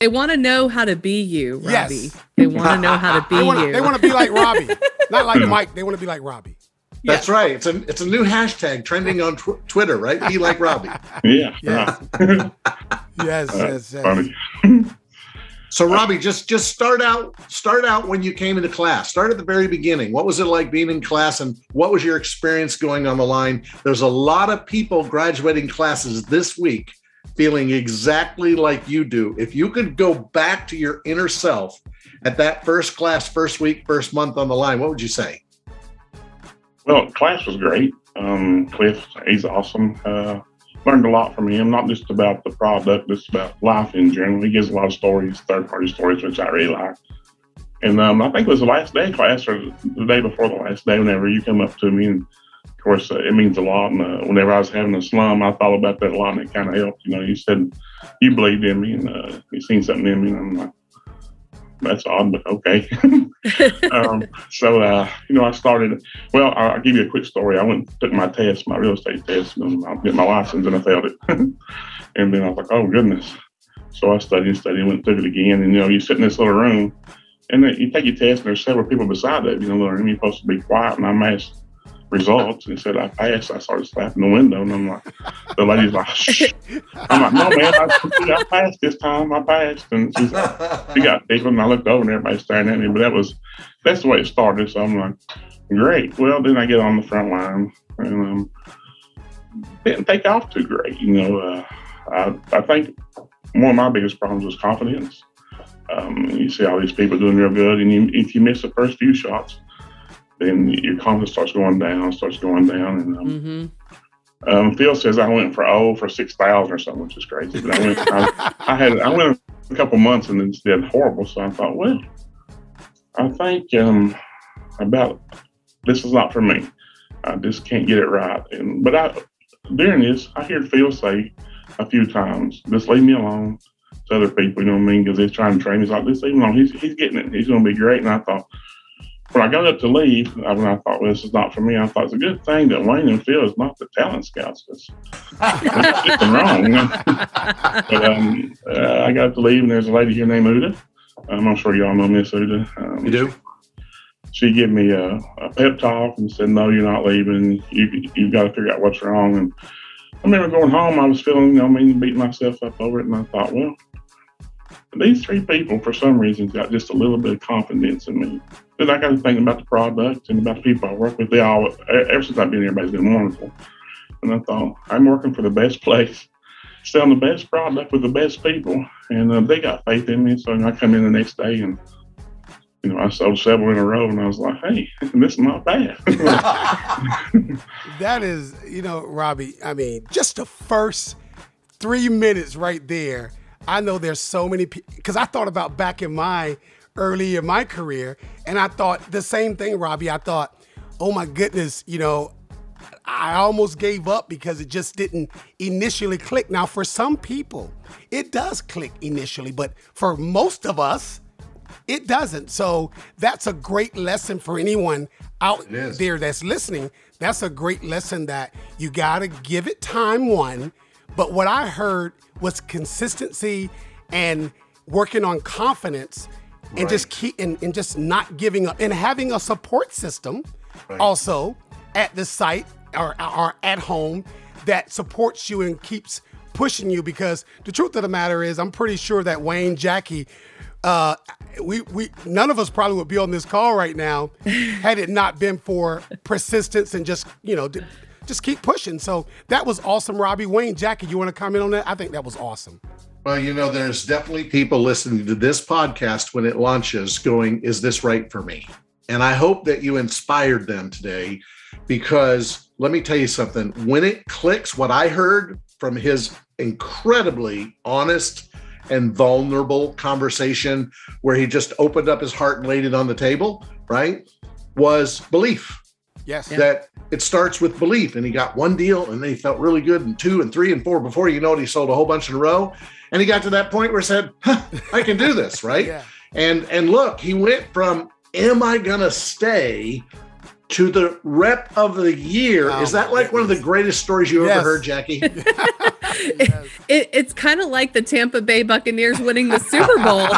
They 0.03 0.09
want 0.09 0.31
to 0.33 0.37
know 0.37 0.69
how 0.69 0.85
to 0.85 0.97
be 0.97 1.21
you, 1.23 1.59
Robbie. 1.59 1.95
Yes. 1.95 2.17
They 2.37 2.47
want 2.49 2.69
to 2.71 2.79
know 2.79 2.97
how 2.99 3.21
to 3.21 3.27
be 3.31 3.37
They 3.37 3.43
want 3.45 3.59
to 3.61 3.67
you. 3.67 3.73
they 3.73 3.81
want 3.81 3.95
to 3.97 4.03
be 4.03 4.13
like 4.13 4.31
Robbie, 4.33 4.67
not 5.11 5.27
like 5.27 5.41
Mike. 5.47 5.75
They 5.75 5.83
want 5.85 5.97
to 5.97 6.01
be 6.01 6.07
like 6.07 6.23
Robbie. 6.23 6.57
That's 7.05 7.29
right. 7.29 7.53
It's 7.53 7.67
a 7.67 7.77
it's 7.89 8.01
a 8.01 8.07
new 8.07 8.25
hashtag 8.25 8.85
trending 8.85 9.21
on 9.21 9.37
tw- 9.37 9.65
Twitter, 9.69 9.97
right? 9.99 10.21
Be 10.29 10.39
like 10.39 10.59
Robbie. 10.61 10.89
Yeah. 11.25 11.57
Yes. 11.63 12.01
right. 12.19 12.51
Yes, 13.25 13.51
Uh, 13.55 13.69
yes, 13.69 13.93
yes. 14.65 14.95
So 15.71 15.87
Robbie, 15.87 16.19
just 16.19 16.49
just 16.49 16.69
start 16.69 17.01
out 17.01 17.35
start 17.51 17.85
out 17.87 18.07
when 18.07 18.23
you 18.23 18.33
came 18.35 18.57
into 18.59 18.69
class. 18.69 19.09
Start 19.09 19.31
at 19.31 19.39
the 19.39 19.45
very 19.45 19.67
beginning. 19.69 20.13
What 20.13 20.27
was 20.27 20.39
it 20.39 20.45
like 20.45 20.71
being 20.71 20.91
in 20.91 21.01
class 21.01 21.41
and 21.41 21.57
what 21.73 21.91
was 21.93 22.05
your 22.05 22.17
experience 22.19 22.77
going 22.77 23.07
on 23.07 23.17
the 23.17 23.25
line? 23.25 23.65
There's 23.83 24.03
a 24.03 24.07
lot 24.07 24.51
of 24.51 24.67
people 24.67 25.03
graduating 25.03 25.69
classes 25.69 26.25
this 26.25 26.59
week 26.59 26.93
feeling 27.37 27.71
exactly 27.71 28.55
like 28.55 28.89
you 28.89 29.05
do. 29.05 29.35
If 29.39 29.55
you 29.55 29.71
could 29.71 29.97
go 29.97 30.15
back 30.15 30.67
to 30.69 30.77
your 30.77 31.01
inner 31.05 31.29
self 31.29 31.81
at 32.25 32.37
that 32.37 32.65
first 32.65 32.97
class, 32.97 33.29
first 33.29 33.61
week, 33.61 33.85
first 33.87 34.15
month 34.15 34.37
on 34.37 34.49
the 34.49 34.55
line, 34.55 34.81
what 34.81 34.91
would 34.91 35.01
you 35.01 35.09
say? 35.09 35.43
Well, 36.85 37.11
class 37.13 37.47
was 37.47 37.57
great. 37.57 37.95
Um, 38.17 38.69
Cliff, 38.69 39.07
he's 39.27 39.45
awesome. 39.45 39.99
Uh, 40.05 40.41
learned 40.85 41.07
a 41.07 41.11
lot 41.11 41.35
from 41.35 41.49
him, 41.49 41.71
not 41.71 41.89
just 41.89 42.11
about 42.11 42.43
the 42.45 42.51
product, 42.51 43.09
just 43.09 43.29
about 43.29 43.61
life 43.63 43.95
in 43.95 44.13
general. 44.13 44.43
He 44.43 44.51
gives 44.51 44.69
a 44.69 44.73
lot 44.73 44.87
of 44.87 44.93
stories, 44.93 45.41
third 45.41 45.69
party 45.69 45.87
stories, 45.87 46.23
which 46.23 46.41
I 46.41 46.49
really 46.49 46.73
like. 46.73 46.97
And 47.83 48.01
um, 48.01 48.23
I 48.23 48.31
think 48.31 48.47
it 48.47 48.51
was 48.51 48.61
the 48.61 48.67
last 48.67 48.95
day 48.95 49.13
class 49.13 49.49
or 49.49 49.59
the 49.85 50.05
day 50.07 50.21
before 50.21 50.49
the 50.49 50.55
last 50.55 50.87
day, 50.87 50.99
whenever 50.99 51.29
you 51.29 51.43
come 51.43 51.61
up 51.61 51.77
to 51.79 51.91
me. 51.91 52.07
And 52.07 52.27
of 52.83 52.85
course, 52.85 53.13
uh, 53.13 53.21
it 53.21 53.33
means 53.33 53.59
a 53.59 53.61
lot. 53.61 53.93
And 53.93 54.03
uh, 54.03 54.27
whenever 54.27 54.53
I 54.53 54.59
was 54.59 54.69
having 54.69 54.97
a 54.97 55.01
slum, 55.01 55.41
I 55.41 55.53
thought 55.53 55.79
about 55.79 56.01
that 56.01 56.11
a 56.11 56.19
lot 56.19 56.37
and 56.37 56.41
it 56.41 56.53
kind 56.53 56.69
of 56.69 56.75
helped. 56.75 57.05
You 57.05 57.17
know, 57.17 57.23
you 57.23 57.37
said 57.37 57.73
you 58.21 58.35
believed 58.35 58.65
in 58.65 58.81
me 58.81 58.95
and 58.95 59.09
uh, 59.09 59.41
you 59.53 59.61
seen 59.61 59.85
something 59.85 60.05
in 60.05 60.21
me. 60.21 60.31
And 60.31 60.37
I'm 60.37 60.55
like, 60.55 60.73
that's 61.81 62.05
odd, 62.07 62.33
but 62.33 62.45
okay. 62.45 62.89
um, 63.93 64.25
so, 64.51 64.83
uh, 64.83 65.09
you 65.29 65.37
know, 65.37 65.45
I 65.45 65.53
started, 65.53 66.05
well, 66.35 66.53
I'll, 66.57 66.81
give 66.81 66.97
you 66.97 67.07
a 67.07 67.09
quick 67.09 67.25
story. 67.25 67.57
I 67.57 67.63
went 67.63 67.89
took 68.01 68.13
my 68.13 68.27
test, 68.27 68.67
my 68.67 68.79
real 68.79 68.95
estate 68.95 69.25
test, 69.29 69.59
and 69.59 69.87
I 69.87 69.95
get 69.97 70.17
my 70.17 70.25
license 70.25 70.67
and 70.67 70.75
I 70.75 70.81
failed 70.81 71.05
it. 71.05 71.17
and 71.29 72.35
then 72.35 72.43
I 72.43 72.49
was 72.49 72.57
like, 72.57 72.73
oh, 72.73 72.89
goodness. 72.89 73.33
So 73.91 74.13
I 74.13 74.19
studied 74.19 74.49
and 74.49 74.59
studied 74.59 74.89
went 74.89 75.05
took 75.05 75.19
it 75.19 75.25
again. 75.25 75.63
And, 75.63 75.73
you 75.73 75.79
know, 75.79 75.89
you 75.89 76.01
sit 76.01 76.17
in 76.17 76.25
this 76.25 76.41
little 76.41 76.55
room 76.55 76.93
and 77.51 77.63
then 77.63 77.77
you 77.77 77.93
take 77.93 78.07
your 78.07 78.17
test 78.17 78.41
and 78.41 78.47
there's 78.47 78.65
several 78.65 78.87
people 78.87 79.07
beside 79.07 79.45
that, 79.45 79.63
you 79.63 79.69
know, 79.69 79.87
room. 79.87 80.09
You're 80.09 80.17
supposed 80.17 80.41
to 80.41 80.49
be 80.49 80.61
quiet. 80.61 80.97
And 80.97 81.07
I'm 81.07 81.23
asked 81.23 81.62
results 82.13 82.67
and 82.67 82.79
it 82.79 82.83
said 82.83 82.97
I 82.97 83.09
passed. 83.09 83.51
I 83.51 83.59
started 83.59 83.87
slapping 83.87 84.23
the 84.23 84.29
window 84.29 84.63
and 84.63 84.73
I'm 84.73 84.89
like, 84.89 85.03
the 85.57 85.65
lady's 85.65 85.93
like, 85.93 86.07
Shh. 86.09 86.53
I'm 86.95 87.23
like, 87.23 87.33
no, 87.33 87.49
man, 87.57 87.75
I, 87.75 88.37
I 88.39 88.45
passed 88.45 88.79
this 88.81 88.97
time. 88.99 89.33
I 89.33 89.41
passed. 89.41 89.87
And 89.91 90.17
she's 90.17 90.31
like, 90.31 90.91
she 90.95 91.01
got 91.01 91.27
deeper 91.27 91.49
and 91.49 91.61
I 91.61 91.67
looked 91.67 91.89
over 91.89 92.03
and 92.03 92.11
everybody's 92.11 92.43
staring 92.43 92.69
at 92.69 92.79
me. 92.79 92.89
But 92.89 93.01
that 93.01 93.13
was 93.13 93.35
that's 93.85 94.03
the 94.03 94.09
way 94.09 94.21
it 94.21 94.27
started. 94.27 94.71
So 94.71 94.83
I'm 94.83 94.99
like, 94.99 95.15
great. 95.69 96.17
Well, 96.19 96.43
then 96.43 96.57
I 96.57 96.67
get 96.67 96.79
on 96.79 97.01
the 97.01 97.07
front 97.07 97.31
line 97.31 97.73
and 97.99 98.15
um, 98.15 98.51
didn't 99.85 100.05
take 100.05 100.27
off 100.27 100.51
too 100.51 100.65
great. 100.65 101.01
You 101.01 101.13
know, 101.15 101.39
uh, 101.39 101.65
I, 102.13 102.59
I 102.59 102.61
think 102.61 102.97
one 103.55 103.71
of 103.71 103.77
my 103.77 103.89
biggest 103.89 104.21
problems 104.21 104.45
was 104.45 104.57
confidence. 104.57 105.23
Um, 105.91 106.31
you 106.31 106.49
see 106.49 106.65
all 106.65 106.81
these 106.81 106.93
people 106.93 107.19
doing 107.19 107.37
real 107.37 107.51
good, 107.51 107.81
and 107.81 107.93
you, 107.93 108.11
if 108.15 108.35
you 108.35 108.41
miss 108.41 108.63
the 108.63 108.71
first 108.71 108.99
few 108.99 109.15
shots, 109.15 109.59
then 110.45 110.69
your 110.69 110.99
confidence 110.99 111.33
starts 111.33 111.53
going 111.53 111.79
down, 111.79 112.13
starts 112.13 112.39
going 112.39 112.67
down. 112.67 113.01
And 113.01 113.17
um, 113.17 113.41
hmm 113.41 113.67
um, 114.47 114.75
Phil 114.75 114.95
says 114.97 115.19
I 115.19 115.29
went 115.29 115.55
for 115.55 115.65
oh 115.65 115.95
for 115.95 116.09
six 116.09 116.35
thousand 116.35 116.73
or 116.73 116.79
something, 116.79 117.05
which 117.05 117.17
is 117.17 117.25
crazy. 117.25 117.61
But 117.61 117.79
I 117.79 117.87
went, 117.87 117.99
I, 117.99 118.55
I 118.59 118.77
had 118.77 118.99
I 118.99 119.09
went 119.09 119.41
a 119.71 119.75
couple 119.75 119.99
months 119.99 120.29
and 120.29 120.41
then 120.41 120.53
did 120.65 120.85
horrible. 120.85 121.27
So 121.27 121.43
I 121.43 121.51
thought, 121.51 121.77
well, 121.77 122.01
I 123.17 123.29
think 123.29 123.73
um, 123.75 124.17
about 124.81 125.21
this 125.85 126.05
is 126.05 126.13
not 126.13 126.33
for 126.33 126.43
me. 126.43 126.69
I 127.25 127.37
just 127.37 127.65
can't 127.65 127.87
get 127.87 127.99
it 127.99 128.07
right. 128.07 128.43
And 128.51 128.83
but 128.83 128.97
I 128.97 129.17
during 129.77 130.01
this, 130.01 130.29
I 130.35 130.45
hear 130.45 130.63
Phil 130.63 130.91
say 130.91 131.33
a 131.79 131.87
few 131.87 132.05
times, 132.07 132.63
just 132.69 132.89
leave 132.89 133.05
me 133.05 133.13
alone. 133.13 133.59
To 134.09 134.17
other 134.17 134.31
people, 134.31 134.65
you 134.65 134.71
know 134.71 134.73
what 134.73 134.91
I 134.91 134.93
mean? 134.93 135.05
Because 135.05 135.19
they're 135.19 135.29
trying 135.29 135.59
to 135.59 135.63
train 135.63 135.79
me. 135.79 135.87
He's 135.87 135.91
like, 135.91 136.05
just 136.07 136.25
leave 136.25 136.35
him 136.35 136.43
alone. 136.43 136.57
He's 136.57 136.73
he's 136.73 136.95
getting 136.97 137.19
it. 137.19 137.33
He's 137.33 137.47
going 137.47 137.63
to 137.63 137.71
be 137.71 137.77
great. 137.77 138.01
And 138.01 138.09
I 138.09 138.19
thought. 138.19 138.49
When 139.33 139.43
I 139.43 139.49
got 139.51 139.67
up 139.67 139.79
to 139.81 139.89
leave, 139.89 140.29
I, 140.45 140.53
when 140.53 140.67
I 140.67 140.77
thought, 140.77 141.01
well, 141.01 141.11
this 141.11 141.25
is 141.25 141.33
not 141.33 141.55
for 141.55 141.63
me, 141.63 141.79
I 141.79 141.87
thought 141.87 142.05
it's 142.05 142.13
a 142.13 142.19
good 142.19 142.45
thing 142.45 142.69
that 142.69 142.85
Wayne 142.85 143.09
and 143.09 143.25
Phil 143.25 143.45
is 143.47 143.57
not 143.57 143.79
the 143.79 143.87
talent 143.97 144.27
scouts. 144.27 144.65
'cause 144.69 144.91
there's 145.63 146.21
something 146.21 146.33
wrong. 146.33 146.63
You 146.65 146.69
know? 146.69 146.89
but 147.89 148.05
um, 148.05 148.55
uh, 148.71 149.05
I 149.05 149.13
got 149.13 149.35
to 149.35 149.41
leave, 149.41 149.63
and 149.63 149.71
there's 149.71 149.89
a 149.89 149.93
lady 149.93 150.13
here 150.15 150.27
named 150.27 150.47
Uda. 150.47 150.77
Um, 151.31 151.49
I'm 151.49 151.57
sure 151.57 151.75
y'all 151.75 151.95
know 151.95 152.09
Miss 152.09 152.31
Uda. 152.33 152.67
Um, 152.77 153.05
You 153.07 153.11
do? 153.11 153.35
She 154.33 154.53
gave 154.53 154.71
me 154.71 154.91
a, 154.91 155.17
a 155.41 155.51
pep 155.57 155.79
talk 155.79 156.17
and 156.19 156.31
said, 156.31 156.49
"No, 156.49 156.71
you're 156.71 156.91
not 156.91 157.05
leaving. 157.05 157.63
You 157.71 158.11
you've 158.15 158.33
got 158.33 158.45
to 158.45 158.49
figure 158.51 158.73
out 158.73 158.81
what's 158.81 159.03
wrong." 159.03 159.37
And 159.37 159.53
I 159.61 159.69
remember 160.25 160.49
going 160.49 160.71
home. 160.71 160.99
I 160.99 161.07
was 161.07 161.21
feeling, 161.21 161.49
you 161.49 161.59
know, 161.61 161.67
I 161.67 161.69
mean, 161.69 162.01
beating 162.01 162.19
myself 162.19 162.63
up 162.63 162.81
over 162.81 163.01
it, 163.01 163.07
and 163.07 163.15
I 163.17 163.23
thought, 163.25 163.53
well, 163.53 163.75
these 164.97 165.25
three 165.25 165.41
people, 165.41 165.79
for 165.79 165.93
some 165.93 166.19
reason, 166.19 166.47
got 166.49 166.71
just 166.71 166.91
a 166.91 166.93
little 166.93 167.17
bit 167.19 167.35
of 167.35 167.41
confidence 167.41 168.09
in 168.09 168.21
me. 168.21 168.41
Then 168.79 168.91
I 168.91 168.99
got 168.99 169.11
to 169.11 169.17
thinking 169.17 169.43
about 169.43 169.59
the 169.59 169.65
product 169.65 170.29
and 170.29 170.39
about 170.41 170.57
the 170.57 170.63
people 170.63 170.89
I 170.89 170.93
work 170.93 171.19
with. 171.19 171.31
They 171.31 171.41
all, 171.41 171.75
ever 171.89 172.23
since 172.23 172.39
I've 172.39 172.51
been 172.51 172.61
here, 172.61 172.71
everybody's 172.71 172.93
been 172.93 173.13
wonderful. 173.13 173.51
And 174.23 174.35
I 174.35 174.39
thought, 174.41 174.77
I'm 174.89 175.07
working 175.07 175.35
for 175.35 175.43
the 175.43 175.51
best 175.51 175.83
place, 175.83 176.29
selling 176.85 177.09
the 177.09 177.27
best 177.27 177.51
product 177.51 177.93
with 177.93 178.03
the 178.03 178.09
best 178.09 178.43
people. 178.43 178.85
And 179.11 179.33
uh, 179.33 179.41
they 179.41 179.61
got 179.61 179.85
faith 179.85 180.09
in 180.09 180.25
me. 180.25 180.37
So 180.37 180.53
I 180.55 180.73
come 180.73 180.95
in 180.95 181.05
the 181.05 181.11
next 181.11 181.39
day 181.39 181.61
and, 181.61 181.79
you 182.83 182.93
know, 182.93 182.99
I 182.99 183.09
sold 183.09 183.39
several 183.39 183.71
in 183.71 183.79
a 183.79 183.85
row 183.85 184.09
and 184.09 184.21
I 184.21 184.27
was 184.27 184.39
like, 184.39 184.59
hey, 184.63 184.89
this 185.15 185.33
is 185.33 185.39
not 185.39 185.65
bad. 185.65 185.97
That 187.99 188.23
is, 188.23 188.55
you 188.69 188.83
know, 188.83 189.07
Robbie. 189.07 189.55
I 189.65 189.75
mean, 189.75 190.07
just 190.11 190.37
the 190.37 190.47
first 190.47 191.17
three 191.79 192.09
minutes 192.09 192.57
right 192.57 192.87
there. 192.87 193.33
I 193.69 193.81
know 193.81 193.99
there's 193.99 194.21
so 194.21 194.49
many 194.49 194.67
people 194.67 194.93
because 194.97 195.17
I 195.17 195.25
thought 195.25 195.49
about 195.49 195.77
back 195.77 196.03
in 196.03 196.15
my 196.15 196.57
early 196.97 197.37
in 197.37 197.47
my 197.47 197.65
career, 197.65 198.19
and 198.47 198.59
I 198.59 198.69
thought 198.69 199.11
the 199.11 199.23
same 199.23 199.57
thing, 199.57 199.79
Robbie. 199.79 200.11
I 200.11 200.19
thought, 200.19 200.63
oh 201.01 201.13
my 201.13 201.27
goodness, 201.27 201.85
you 201.87 201.99
know, 201.99 202.33
I 203.05 203.35
almost 203.35 203.79
gave 203.79 204.09
up 204.09 204.29
because 204.29 204.61
it 204.61 204.69
just 204.69 204.97
didn't 204.97 205.31
initially 205.59 206.19
click. 206.19 206.51
Now, 206.51 206.67
for 206.67 206.85
some 206.85 207.17
people, 207.17 207.73
it 208.11 208.33
does 208.33 208.61
click 208.61 208.93
initially, 209.01 209.53
but 209.53 209.75
for 209.95 210.17
most 210.17 210.67
of 210.67 210.79
us, 210.79 211.21
it 211.87 212.07
doesn't. 212.07 212.51
So 212.51 212.91
that's 213.19 213.47
a 213.47 213.53
great 213.53 213.97
lesson 213.97 214.39
for 214.39 214.59
anyone 214.59 215.09
out 215.41 215.67
there 215.69 216.19
that's 216.19 216.45
listening. 216.45 216.91
That's 217.19 217.43
a 217.43 217.51
great 217.51 217.83
lesson 217.83 218.27
that 218.27 218.55
you 218.79 218.91
got 218.91 219.21
to 219.21 219.29
give 219.29 219.67
it 219.67 219.81
time, 219.81 220.29
one. 220.29 220.73
But 221.17 221.33
what 221.33 221.47
I 221.47 221.69
heard 221.69 222.13
was 222.41 222.61
consistency 222.61 223.71
and 224.11 224.53
working 224.87 225.25
on 225.25 225.41
confidence 225.41 226.29
and 226.77 226.89
just 226.89 227.11
keep 227.11 227.39
and, 227.39 227.63
and 227.63 227.75
just 227.75 227.99
not 227.99 228.37
giving 228.37 228.67
up 228.67 228.77
and 228.81 228.93
having 228.93 229.33
a 229.33 229.41
support 229.41 229.93
system 229.93 230.43
also 230.99 231.57
at 231.95 232.15
the 232.15 232.25
site 232.25 232.67
or, 232.97 233.15
or 233.21 233.55
at 233.63 233.79
home 233.79 234.25
that 234.65 234.91
supports 234.91 235.51
you 235.51 235.63
and 235.63 235.83
keeps 235.83 236.23
pushing 236.55 236.91
you 236.91 237.03
because 237.03 237.45
the 237.65 237.73
truth 237.73 237.97
of 237.97 238.03
the 238.03 238.09
matter 238.09 238.43
is 238.43 238.59
I'm 238.59 238.71
pretty 238.71 238.97
sure 238.97 239.23
that 239.23 239.41
Wayne 239.41 239.77
Jackie 239.77 240.27
uh, 240.85 241.15
we 241.63 241.83
we 241.83 242.11
none 242.25 242.51
of 242.51 242.59
us 242.59 242.71
probably 242.71 242.97
would 242.97 243.09
be 243.09 243.19
on 243.19 243.31
this 243.31 243.45
call 243.45 243.75
right 243.75 243.97
now 243.97 244.31
had 244.45 244.99
it 244.99 245.09
not 245.09 245.39
been 245.39 245.59
for 245.59 246.03
persistence 246.25 246.95
and 246.95 247.07
just 247.07 247.27
you 247.43 247.55
know 247.55 247.71
just 248.27 248.43
keep 248.43 248.63
pushing. 248.63 248.99
So 248.99 249.27
that 249.49 249.65
was 249.65 249.81
awesome, 249.81 250.21
Robbie 250.21 250.47
Wayne 250.47 250.75
Jackie. 250.75 251.07
You 251.07 251.19
want 251.19 251.29
to 251.29 251.33
comment 251.33 251.65
on 251.65 251.71
that? 251.73 251.87
I 251.87 251.95
think 251.95 252.13
that 252.13 252.25
was 252.25 252.37
awesome. 252.37 252.81
Well, 253.25 253.39
you 253.39 253.55
know, 253.55 253.71
there's 253.71 254.05
definitely 254.05 254.45
people 254.45 254.81
listening 254.81 255.27
to 255.27 255.35
this 255.35 255.65
podcast 255.65 256.35
when 256.35 256.45
it 256.45 256.57
launches 256.57 257.19
going, 257.19 257.61
is 257.63 257.81
this 257.81 258.03
right 258.03 258.31
for 258.31 258.43
me? 258.43 258.67
And 259.09 259.23
I 259.23 259.35
hope 259.35 259.65
that 259.65 259.83
you 259.83 259.97
inspired 259.97 260.67
them 260.67 260.91
today 260.91 261.41
because 261.87 262.71
let 262.79 262.91
me 262.91 263.01
tell 263.01 263.17
you 263.17 263.29
something. 263.29 263.73
When 263.87 264.03
it 264.03 264.25
clicks, 264.27 264.77
what 264.77 264.91
I 264.91 265.09
heard 265.09 265.61
from 265.79 265.95
his 265.95 266.37
incredibly 266.59 267.77
honest 267.85 268.49
and 268.91 269.15
vulnerable 269.15 269.93
conversation 269.95 270.91
where 271.21 271.37
he 271.37 271.47
just 271.47 271.73
opened 271.79 272.09
up 272.09 272.21
his 272.21 272.33
heart 272.33 272.59
and 272.59 272.67
laid 272.67 272.85
it 272.85 272.95
on 272.95 273.07
the 273.07 273.15
table, 273.15 273.65
right? 273.89 274.29
was 274.77 275.21
belief. 275.31 275.82
Yes. 276.25 276.49
That 276.49 276.89
it 277.11 277.23
starts 277.23 277.61
with 277.61 277.79
belief. 277.79 278.17
And 278.17 278.25
he 278.25 278.33
got 278.33 278.57
one 278.57 278.77
deal 278.77 279.11
and 279.11 279.23
then 279.23 279.31
he 279.31 279.37
felt 279.37 279.59
really 279.59 279.81
good 279.81 280.03
and 280.03 280.19
two 280.19 280.41
and 280.41 280.53
three 280.53 280.73
and 280.73 280.83
four. 280.83 281.01
Before 281.01 281.29
you 281.29 281.41
know 281.41 281.55
it, 281.55 281.61
he 281.61 281.67
sold 281.67 281.91
a 281.91 281.95
whole 281.95 282.07
bunch 282.07 282.29
in 282.29 282.37
a 282.37 282.39
row. 282.39 282.73
And 283.11 283.21
he 283.21 283.27
got 283.27 283.43
to 283.43 283.51
that 283.51 283.71
point 283.71 283.93
where 283.93 284.01
he 284.01 284.07
said, 284.07 284.31
huh, 284.41 284.63
I 284.93 285.03
can 285.03 285.17
do 285.17 285.35
this, 285.35 285.63
right? 285.63 285.87
Yeah. 285.93 286.05
And 286.35 286.65
and 286.71 286.89
look, 286.89 287.21
he 287.21 287.35
went 287.35 287.67
from 287.75 288.09
am 288.33 288.63
I 288.63 288.79
gonna 288.79 289.11
stay 289.11 290.03
to 290.73 290.91
the 290.91 291.19
rep 291.23 291.77
of 291.77 291.97
the 291.97 292.15
year. 292.17 292.71
Oh, 292.71 292.83
Is 292.83 292.93
that 292.93 293.09
my 293.09 293.13
like 293.23 293.33
one 293.33 293.43
of 293.43 293.49
the 293.49 293.59
greatest 293.61 294.01
stories 294.03 294.31
you 294.31 294.45
Yes. 294.47 294.57
ever 294.59 294.65
heard, 294.65 294.83
Jackie? 294.83 295.23
Yes. 296.39 296.67
It, 296.89 297.09
it's 297.13 297.33
kind 297.33 297.61
of 297.61 297.69
like 297.69 297.95
the 297.95 298.03
Tampa 298.03 298.43
Bay 298.43 298.63
Buccaneers 298.63 299.19
winning 299.19 299.49
the 299.49 299.59
Super 299.59 299.97
Bowl. 300.03 300.29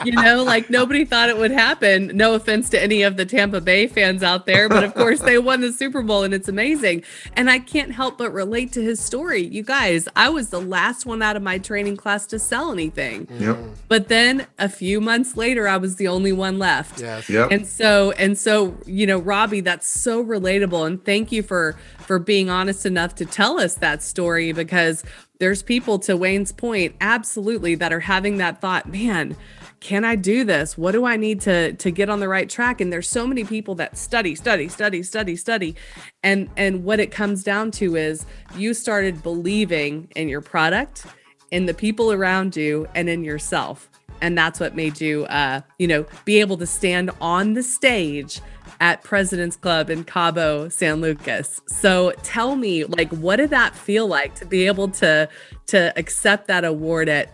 you 0.04 0.10
know, 0.12 0.42
like 0.42 0.68
nobody 0.70 1.04
thought 1.04 1.28
it 1.28 1.36
would 1.38 1.52
happen. 1.52 2.08
No 2.08 2.34
offense 2.34 2.68
to 2.70 2.82
any 2.82 3.02
of 3.02 3.16
the 3.16 3.24
Tampa 3.24 3.60
Bay 3.60 3.86
fans 3.86 4.24
out 4.24 4.44
there, 4.46 4.68
but 4.68 4.82
of 4.82 4.92
course 4.94 5.20
they 5.20 5.38
won 5.38 5.60
the 5.60 5.72
Super 5.72 6.02
Bowl 6.02 6.24
and 6.24 6.34
it's 6.34 6.48
amazing. 6.48 7.04
And 7.34 7.48
I 7.48 7.60
can't 7.60 7.92
help 7.92 8.18
but 8.18 8.32
relate 8.32 8.72
to 8.72 8.82
his 8.82 8.98
story. 9.00 9.42
You 9.46 9.62
guys, 9.62 10.08
I 10.16 10.30
was 10.30 10.50
the 10.50 10.60
last 10.60 11.06
one 11.06 11.22
out 11.22 11.36
of 11.36 11.42
my 11.42 11.58
training 11.58 11.96
class 11.96 12.26
to 12.26 12.38
sell 12.38 12.72
anything. 12.72 13.26
Mm. 13.26 13.40
yep. 13.40 13.58
But 13.88 14.08
then 14.08 14.46
a 14.58 14.68
few 14.68 15.00
months 15.00 15.36
later, 15.36 15.68
I 15.68 15.76
was 15.76 15.94
the 15.96 16.08
only 16.08 16.32
one 16.32 16.58
left. 16.58 17.00
Yes. 17.00 17.28
Yep. 17.30 17.52
And 17.52 17.66
so 17.66 18.10
and 18.12 18.36
so, 18.36 18.76
you 18.84 19.06
know, 19.06 19.15
Robbie, 19.18 19.60
that's 19.60 19.88
so 19.88 20.24
relatable 20.24 20.86
and 20.86 21.04
thank 21.04 21.32
you 21.32 21.42
for 21.42 21.76
for 21.98 22.18
being 22.18 22.48
honest 22.48 22.86
enough 22.86 23.14
to 23.16 23.26
tell 23.26 23.58
us 23.58 23.74
that 23.74 24.02
story 24.02 24.52
because 24.52 25.04
there's 25.38 25.62
people 25.62 25.98
to 26.00 26.16
Wayne's 26.16 26.52
point 26.52 26.94
absolutely 27.00 27.74
that 27.76 27.92
are 27.92 28.00
having 28.00 28.38
that 28.38 28.60
thought, 28.60 28.88
man, 28.88 29.36
can 29.80 30.04
I 30.04 30.16
do 30.16 30.44
this? 30.44 30.78
What 30.78 30.92
do 30.92 31.04
I 31.04 31.16
need 31.16 31.40
to 31.42 31.74
to 31.74 31.90
get 31.90 32.08
on 32.08 32.20
the 32.20 32.28
right 32.28 32.48
track? 32.48 32.80
And 32.80 32.92
there's 32.92 33.08
so 33.08 33.26
many 33.26 33.44
people 33.44 33.74
that 33.76 33.96
study, 33.96 34.34
study, 34.34 34.68
study, 34.68 35.02
study, 35.02 35.36
study. 35.36 35.76
And 36.22 36.48
and 36.56 36.84
what 36.84 37.00
it 37.00 37.10
comes 37.10 37.44
down 37.44 37.70
to 37.72 37.96
is 37.96 38.24
you 38.56 38.74
started 38.74 39.22
believing 39.22 40.08
in 40.16 40.28
your 40.28 40.40
product, 40.40 41.06
in 41.50 41.66
the 41.66 41.74
people 41.74 42.12
around 42.12 42.56
you, 42.56 42.88
and 42.94 43.08
in 43.08 43.22
yourself. 43.22 43.90
And 44.22 44.36
that's 44.36 44.58
what 44.58 44.74
made 44.74 45.00
you 45.00 45.26
uh, 45.26 45.60
you 45.78 45.86
know, 45.86 46.06
be 46.24 46.40
able 46.40 46.56
to 46.56 46.66
stand 46.66 47.10
on 47.20 47.52
the 47.52 47.62
stage 47.62 48.40
at 48.80 49.02
President's 49.02 49.56
Club 49.56 49.90
in 49.90 50.04
Cabo 50.04 50.68
San 50.68 51.00
Lucas. 51.00 51.60
So 51.66 52.12
tell 52.22 52.56
me, 52.56 52.84
like, 52.84 53.10
what 53.10 53.36
did 53.36 53.50
that 53.50 53.74
feel 53.74 54.06
like 54.06 54.34
to 54.36 54.46
be 54.46 54.66
able 54.66 54.88
to 54.88 55.28
to 55.66 55.92
accept 55.96 56.46
that 56.48 56.64
award 56.64 57.08
at 57.08 57.32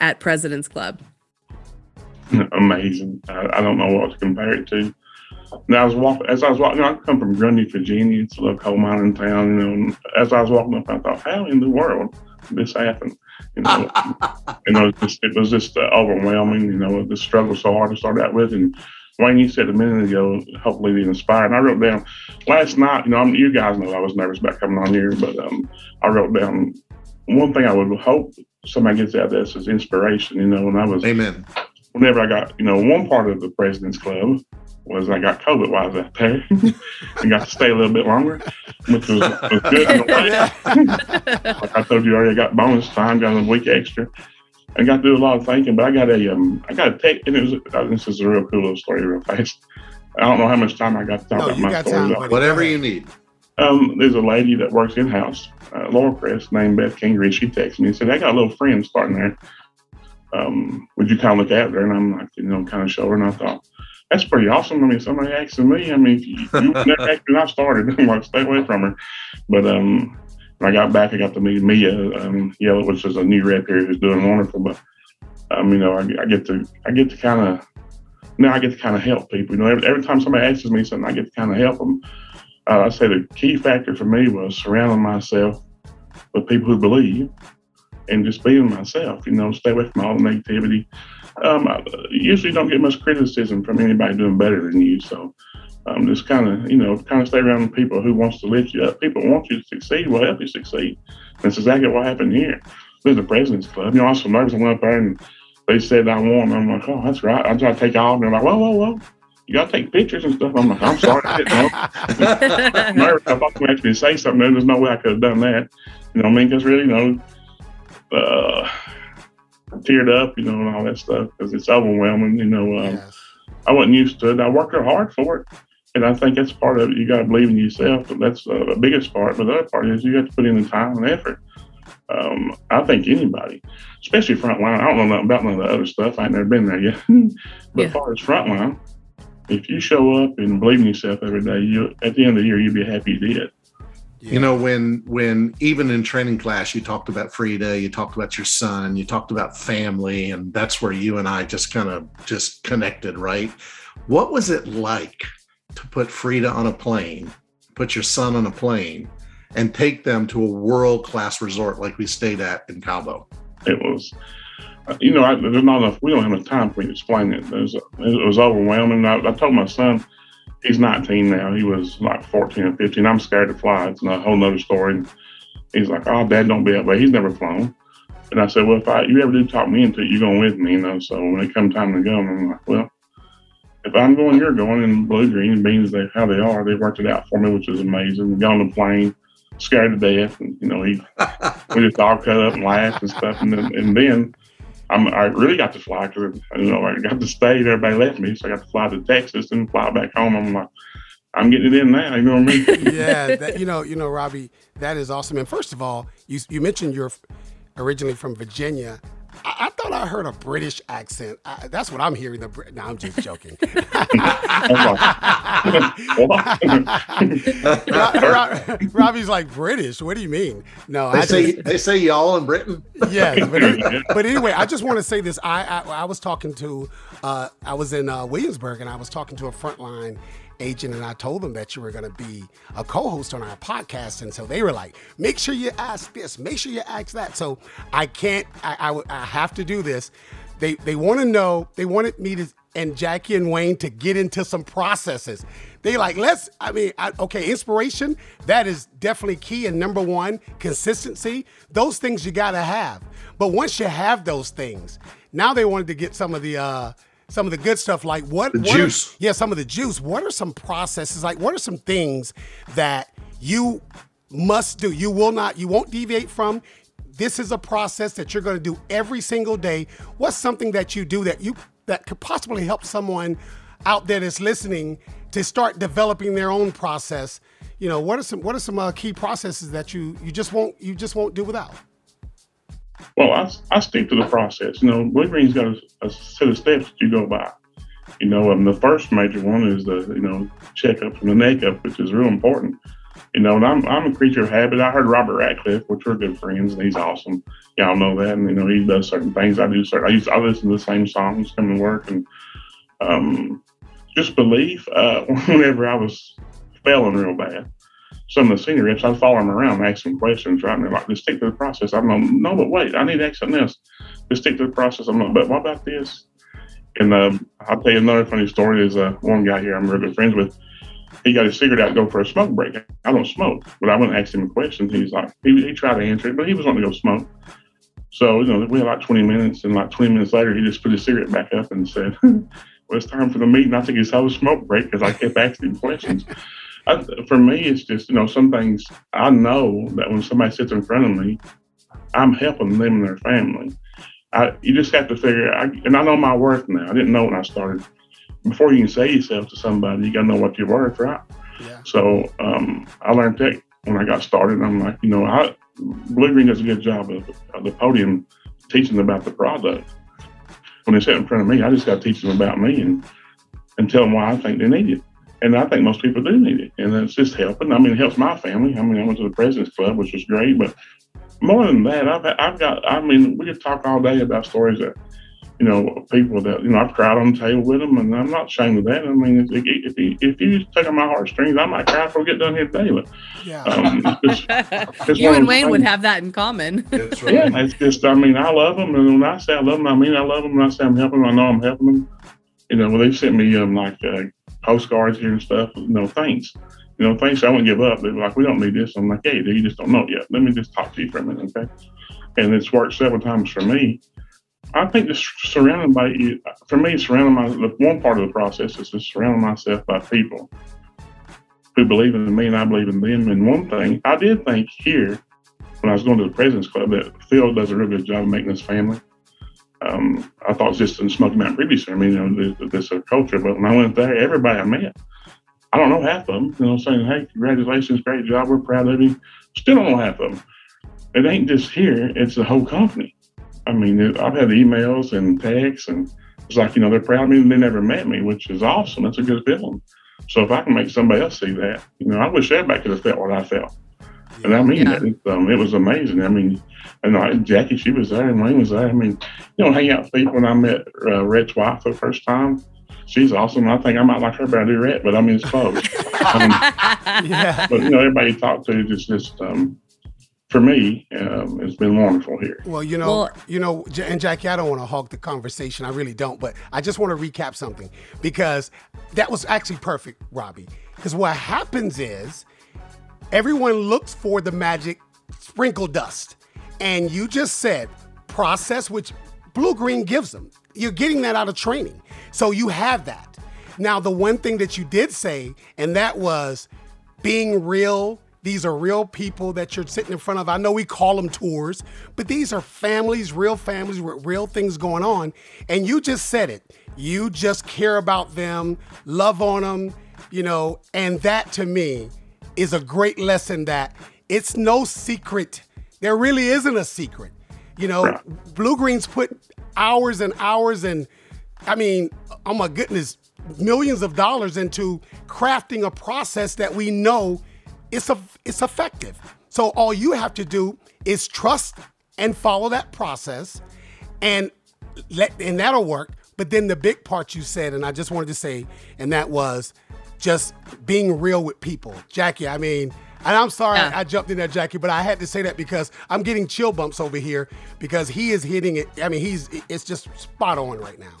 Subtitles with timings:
[0.00, 1.00] at President's Club?
[2.52, 3.20] amazing.
[3.28, 4.94] I, I don't know what to compare it to.
[5.68, 6.78] Now I was walking as I was walking.
[6.78, 8.22] You know, I come from Grundy, Virginia.
[8.22, 9.58] It's a little coal mining town.
[9.58, 12.14] You know, and as I was walking up, I thought, how in the world
[12.48, 13.16] did this happen?
[13.56, 13.90] You know,
[14.66, 16.62] you know, it, just, it was just uh, overwhelming.
[16.62, 18.52] You know, the struggle so hard to start out with.
[18.52, 18.74] And
[19.18, 21.46] Wayne, you said a minute ago, hopefully they inspired.
[21.46, 22.04] And I wrote down
[22.48, 23.04] last night.
[23.04, 25.68] You know, I'm, you guys know I was nervous about coming on here, but um,
[26.02, 26.74] I wrote down
[27.26, 28.32] one thing I would hope
[28.66, 30.38] somebody gets out of this is inspiration.
[30.38, 31.46] You know, when I was Amen.
[31.92, 34.40] whenever I got, you know, one part of the President's Club
[34.84, 37.92] was I got COVID while I was out there and got to stay a little
[37.92, 38.40] bit longer,
[38.88, 39.90] which was, was good.
[39.90, 40.30] In a way.
[40.30, 44.08] like I told you already, I got bonus time, got a week extra.
[44.76, 46.88] I got to do a lot of thinking, but I got a, um, I got
[46.88, 49.64] a take, and it was, uh, this is a real cool little story, real fast.
[50.18, 51.86] I don't know how much time I got to talk No, about you my got
[51.86, 52.14] story.
[52.14, 53.06] time, Whatever you need.
[53.58, 57.32] Um, there's a lady that works in house, uh, Laurel Crest, named Beth Kingery.
[57.32, 59.38] She texted me and said, I got a little friend starting there.
[60.32, 61.86] Um, would you kind of look after her?
[61.86, 63.14] And I'm like, you know, kind of show her.
[63.14, 63.64] And I thought,
[64.10, 64.82] that's pretty awesome.
[64.82, 65.92] I mean, somebody asking me.
[65.92, 67.94] I mean, if you, you never asked me when I started.
[68.00, 68.96] I'm like, stay away from her.
[69.48, 70.18] But um,
[70.58, 73.44] when I got back, I got to meet Mia um, Yellow, which is a new
[73.44, 74.60] rep here who's doing wonderful.
[74.60, 74.80] But
[75.50, 77.66] um, you know, I, I get to, I get to kind of,
[78.38, 79.56] now I get to kind of help people.
[79.56, 81.78] You know, every, every time somebody asks me something, I get to kind of help
[81.78, 82.00] them
[82.66, 85.62] uh, I say the key factor for me was surrounding myself
[86.32, 87.28] with people who believe
[88.08, 89.26] and just being myself.
[89.26, 90.86] You know, stay away from all the negativity.
[91.44, 95.00] Um, I usually don't get much criticism from anybody doing better than you.
[95.00, 95.34] So
[95.86, 98.72] um, just kind of, you know, kind of stay around people who wants to lift
[98.72, 99.00] you up.
[99.00, 100.98] People want you to succeed, will help you succeed.
[101.42, 102.60] That's exactly what happened here.
[103.04, 103.94] This is the President's Club.
[103.94, 104.54] You know, I was so nervous.
[104.54, 105.20] I went up there and
[105.68, 106.52] they said I won.
[106.52, 107.44] I'm like, oh, that's right.
[107.44, 108.14] I try to take off.
[108.14, 109.00] And they're like, whoa, whoa, whoa.
[109.46, 110.52] You got to take pictures and stuff.
[110.56, 111.20] I'm like, I'm sorry.
[111.24, 113.26] I didn't know nervous.
[113.26, 114.40] I thought you asked me to say something.
[114.52, 115.68] There's no way I could have done that.
[116.14, 116.48] You know what I mean?
[116.48, 117.20] Because really, you know,
[118.10, 118.70] uh,
[119.80, 122.38] teared up, you know, and all that stuff because it's overwhelming.
[122.38, 123.20] You know, um, Yes.
[123.66, 124.40] I wasn't used to it.
[124.40, 125.46] I worked real hard for it.
[125.94, 126.96] And I think that's part of it.
[126.96, 128.08] You got to believe in yourself.
[128.08, 129.36] But that's uh, the biggest part.
[129.36, 131.40] But the other part is you got to put in the time and effort.
[132.08, 133.62] Um, I think anybody,
[134.02, 136.18] especially frontline, I don't know nothing about none of the other stuff.
[136.18, 136.98] I ain't never been there yet.
[137.08, 137.86] but Yeah.
[137.86, 138.78] as far as frontline,
[139.48, 142.42] if you show up and believe in yourself every day, you at the end of
[142.42, 143.50] the year you'll be happy you did.
[144.20, 148.38] You know, when when even in training class, you talked about Frida, you talked about
[148.38, 152.08] your son, you talked about family, and that's where you and I just kind of
[152.24, 153.50] just connected, right?
[154.06, 155.24] What was it like
[155.74, 157.30] to put Frida on a plane,
[157.74, 159.08] put your son on a plane,
[159.54, 163.26] and take them to a world class resort like we stayed at in Cabo?
[163.66, 164.12] It was,
[165.00, 165.98] you know, I, there's not enough.
[166.02, 167.44] We don't have enough time for me to explain it.
[167.44, 169.04] It was, it was overwhelming.
[169.04, 170.04] I, I told my son,
[170.62, 171.54] he's 19 now.
[171.54, 173.06] He was like 14 or 15.
[173.06, 173.88] I'm scared to fly.
[173.88, 174.94] It's a whole nother story.
[174.94, 175.08] And
[175.72, 177.74] he's like, "Oh, Dad, don't be that way." He's never flown.
[178.32, 180.40] And I said, "Well, if I, you ever do talk me into it, you're going
[180.40, 182.90] with me, you know." So when it come time to go, I'm like, "Well."
[183.84, 187.00] If I'm going, you're going, and blue green beans, they how they are, they worked
[187.00, 188.32] it out for me, which was amazing.
[188.32, 189.14] We Got on the plane,
[189.58, 191.00] scared to death, and you know he
[191.74, 193.40] we just all cut up and laughed and stuff.
[193.42, 194.34] And then, and then
[194.90, 197.60] I'm, I really got to fly because you know I got to stay.
[197.60, 200.36] Everybody left me, so I got to fly to Texas and fly back home.
[200.36, 200.68] I'm like,
[201.34, 202.14] I'm getting it in now.
[202.16, 202.64] You know what I mean?
[202.94, 205.36] yeah, that, you know, you know, Robbie, that is awesome.
[205.36, 207.12] And first of all, you you mentioned you're
[207.76, 209.00] originally from Virginia.
[209.44, 211.38] I, I thought thought I heard a British accent.
[211.44, 212.40] I, that's what I'm hearing.
[212.40, 213.58] The Brit- no, I'm just joking.
[217.92, 220.00] Ro- Ro- Robbie's like British.
[220.00, 220.64] What do you mean?
[220.88, 222.82] No, They I say just, they say y'all in Britain.
[223.10, 225.38] yes, but, but anyway, I just want to say this.
[225.42, 226.88] I I, I was talking to,
[227.22, 230.18] uh, I was in uh, Williamsburg, and I was talking to a frontline
[230.60, 232.44] agent, and I told them that you were going to be
[232.76, 236.38] a co-host on our podcast, and so they were like, "Make sure you ask this,
[236.38, 237.58] make sure you ask that." So
[237.92, 240.10] I can't, I I have to do this.
[240.58, 241.68] They they want to know.
[241.74, 245.44] They wanted me to and Jackie and Wayne to get into some processes.
[245.82, 249.66] They like, let's, I mean, I, okay, inspiration, that is definitely key.
[249.66, 253.02] And number one, consistency, those things you got to have.
[253.38, 254.98] But once you have those things,
[255.32, 256.92] now they wanted to get some of the, uh,
[257.34, 259.16] some of the good stuff like what The what are- juice.
[259.18, 260.00] yeah some of the juice.
[260.00, 261.24] What are some processes?
[261.24, 262.32] Like what are some things
[262.76, 263.08] that
[263.40, 263.82] you
[264.30, 266.62] must do you will not you won't deviate from?
[267.16, 269.86] This is a process that you're going to do every single day.
[270.16, 271.54] What's something that you do that you
[271.86, 273.36] that could possibly help someone
[273.84, 274.98] out there that's listening
[275.32, 277.40] to start developing their own process?
[277.80, 280.52] You know what are some what are some uh, key processes that you you just
[280.52, 281.74] won't you just won't do without
[283.16, 284.82] Well, I, I stick to the process.
[284.82, 287.52] You know, Blue Green's got a, a set of steps that you go by.
[288.20, 291.62] You know, um, the first major one is the you know checkup from the neck
[291.62, 292.76] up, which is real important.
[293.34, 294.80] You know, and I'm I'm a creature of habit.
[294.80, 297.42] I heard Robert Ratcliffe, which we're good friends, and he's awesome.
[297.76, 299.58] Y'all know that, and you know he does certain things.
[299.58, 300.08] I do certain.
[300.08, 302.26] I used I listen to the same songs coming to work, and
[303.00, 303.62] um,
[304.14, 304.86] just belief.
[304.88, 306.36] Uh, whenever I was
[306.84, 307.72] failing real bad,
[308.28, 310.74] some of the senior reps, I'd follow them around ask them questions, right?
[310.74, 311.92] And they're like, just stick to the process.
[311.92, 313.76] I'm like, no, but wait, I need to ask something else.
[314.30, 315.08] Just stick to the process.
[315.08, 316.26] I'm like, but what about this?
[316.96, 320.06] And um, I'll tell you another funny story is uh, one guy here I'm really
[320.06, 320.56] good friends with.
[321.24, 322.76] He got his cigarette out to go for a smoke break.
[323.04, 324.88] I don't smoke, but I went and asked him a question.
[324.88, 327.28] He's like, he, he tried to answer it, but he was wanting to go smoke.
[328.10, 330.82] So, you know, we had like 20 minutes, and like 20 minutes later, he just
[330.82, 332.46] put his cigarette back up and said, well,
[332.90, 333.74] it's time for the meeting.
[333.74, 336.24] I took his whole smoke break because I kept asking questions.
[336.86, 340.72] I, for me, it's just you know some things I know that when somebody sits
[340.72, 341.38] in front of me,
[342.14, 343.74] I'm helping them and their family.
[344.32, 346.84] I, you just have to figure, I, and I know my worth now.
[346.84, 347.84] I didn't know when I started.
[348.42, 351.20] Before you can say yourself to somebody, you got to know what you're worth, right?
[351.60, 351.80] Yeah.
[351.84, 354.60] So um, I learned that when I got started.
[354.60, 358.26] I'm like, you know, I, Blue Green does a good job of, of the podium
[358.68, 359.88] teaching about the product.
[360.84, 362.80] When they sit in front of me, I just got to teach them about me
[362.80, 363.04] and,
[363.78, 365.02] and tell them why I think they need it.
[365.44, 366.72] And I think most people do need it.
[366.78, 367.70] And it's just helping.
[367.70, 368.78] I mean, it helps my family.
[368.78, 370.58] I mean, I went to the President's Club, which was great.
[370.58, 370.74] But
[371.42, 374.78] more than that, I've, I've got, I mean, we could talk all day about stories
[374.78, 374.94] that,
[375.60, 378.30] you know, people that, you know, I've cried on the table with them, and I'm
[378.30, 379.04] not ashamed of that.
[379.04, 382.22] I mean, if, if, you, if you take on my heartstrings, I might cry before
[382.22, 382.90] we get done here today.
[382.90, 383.06] But
[383.44, 386.86] yeah um, it's just, it's you one of and Wayne would have that in common.
[386.90, 388.94] That's Yeah, it's just, I mean, I love them.
[388.94, 390.56] And when I say I love them, I mean, I love them.
[390.56, 392.08] When I say I'm helping them, I know I'm helping them.
[392.70, 394.22] You know, well, they sent me um, like uh,
[394.64, 395.70] postcards here and stuff.
[395.76, 396.52] You know, thanks.
[396.98, 397.42] You know, thanks.
[397.42, 398.00] I wouldn't give up.
[398.00, 398.96] They were like, we don't need this.
[398.96, 400.26] I'm like, hey, you just don't know yet.
[400.30, 401.70] Let me just talk to you for a minute, okay?
[402.36, 404.00] And it's worked several times for me.
[404.72, 406.12] I think just surrounding by
[406.66, 410.00] for me, surrounding my, the one part of the process is just surrounding myself by
[410.00, 410.50] people
[411.76, 413.28] who believe in me and I believe in them.
[413.28, 415.20] And one thing I did think here
[415.80, 418.22] when I was going to the President's Club that Phil does a real good job
[418.22, 419.00] of making us family.
[419.80, 422.68] Um, I thought it was just in Smoky Mountain Preview Center, I mean, you know,
[422.68, 423.38] this, culture.
[423.38, 424.96] But when I went there, everybody I met,
[425.72, 428.88] I don't know half of them, you know, saying, hey, congratulations, great job, we're proud
[428.88, 429.20] of you.
[429.56, 430.42] Still don't know half of them.
[431.14, 433.14] It ain't just here, it's the whole company.
[433.66, 436.10] I mean, it, I've had emails and texts, and
[436.46, 438.62] it's like, you know, they're proud of me and they never met me, which is
[438.62, 439.04] awesome.
[439.04, 439.80] That's a good feeling.
[440.28, 442.90] So if I can make somebody else see that, you know, I wish everybody could
[442.92, 443.74] have felt what I felt.
[444.42, 445.00] And I mean, Yeah.
[445.02, 446.22] It, um, it was amazing.
[446.22, 446.62] I mean,
[447.02, 448.88] and I, Jackie, she was there, and Wayne was there.
[448.88, 449.18] I mean,
[449.56, 450.34] you know, hang out with people.
[450.34, 452.62] When I met uh, Rhett's wife for the first time,
[453.06, 453.68] she's awesome.
[453.68, 455.76] I think I might like her better than Rhett, but I mean, it's close.
[456.34, 456.50] um,
[457.26, 459.78] yeah but you know, everybody you talk to just just um,
[460.50, 462.62] for me, um, it's been wonderful here.
[462.64, 465.84] Well, you know, Well- you know, and Jackie, I don't want to hog the conversation.
[465.84, 467.90] I really don't, but I just want to recap something
[468.22, 468.70] because
[469.14, 470.68] that was actually perfect, Robbie.
[470.96, 472.44] Because what happens is
[473.34, 475.00] everyone looks for the magic
[475.40, 476.36] sprinkle dust,
[476.80, 477.88] and you just said
[478.28, 479.12] process, which
[479.54, 480.50] Blue Green gives them.
[480.74, 483.36] You're getting that out of training, so you have that.
[483.76, 486.68] Now, the one thing that you did say, and that was
[487.22, 488.20] being real.
[488.44, 490.50] These are real people that you're sitting in front of.
[490.50, 491.82] I know we call them tours,
[492.14, 495.32] but these are families, real families with real things going on.
[495.70, 496.76] And you just said it.
[496.94, 499.94] You just care about them, love on them,
[500.30, 502.10] you know, and that to me
[502.56, 503.94] is a great lesson that
[504.28, 505.62] it's no secret.
[506.00, 507.32] There really isn't a secret.
[507.78, 508.20] You know,
[508.54, 509.36] Blue Greens put
[509.76, 511.08] hours and hours and,
[511.66, 512.10] I mean,
[512.46, 513.18] oh my goodness,
[513.58, 517.40] millions of dollars into crafting a process that we know
[517.90, 519.18] it's a, it's effective.
[519.48, 521.78] So all you have to do is trust
[522.18, 523.60] and follow that process,
[524.22, 524.50] and
[525.10, 526.12] let and that'll work.
[526.36, 528.66] But then the big part you said, and I just wanted to say,
[528.98, 529.74] and that was
[530.24, 530.54] just
[530.86, 532.48] being real with people, Jackie.
[532.48, 532.92] I mean.
[533.26, 533.90] And I'm sorry Yeah.
[533.94, 536.72] I jumped in there, Jackie, but I had to say that because I'm getting chill
[536.72, 538.86] bumps over here because he is hitting it.
[539.02, 541.16] I mean, he's it's just spot on right now.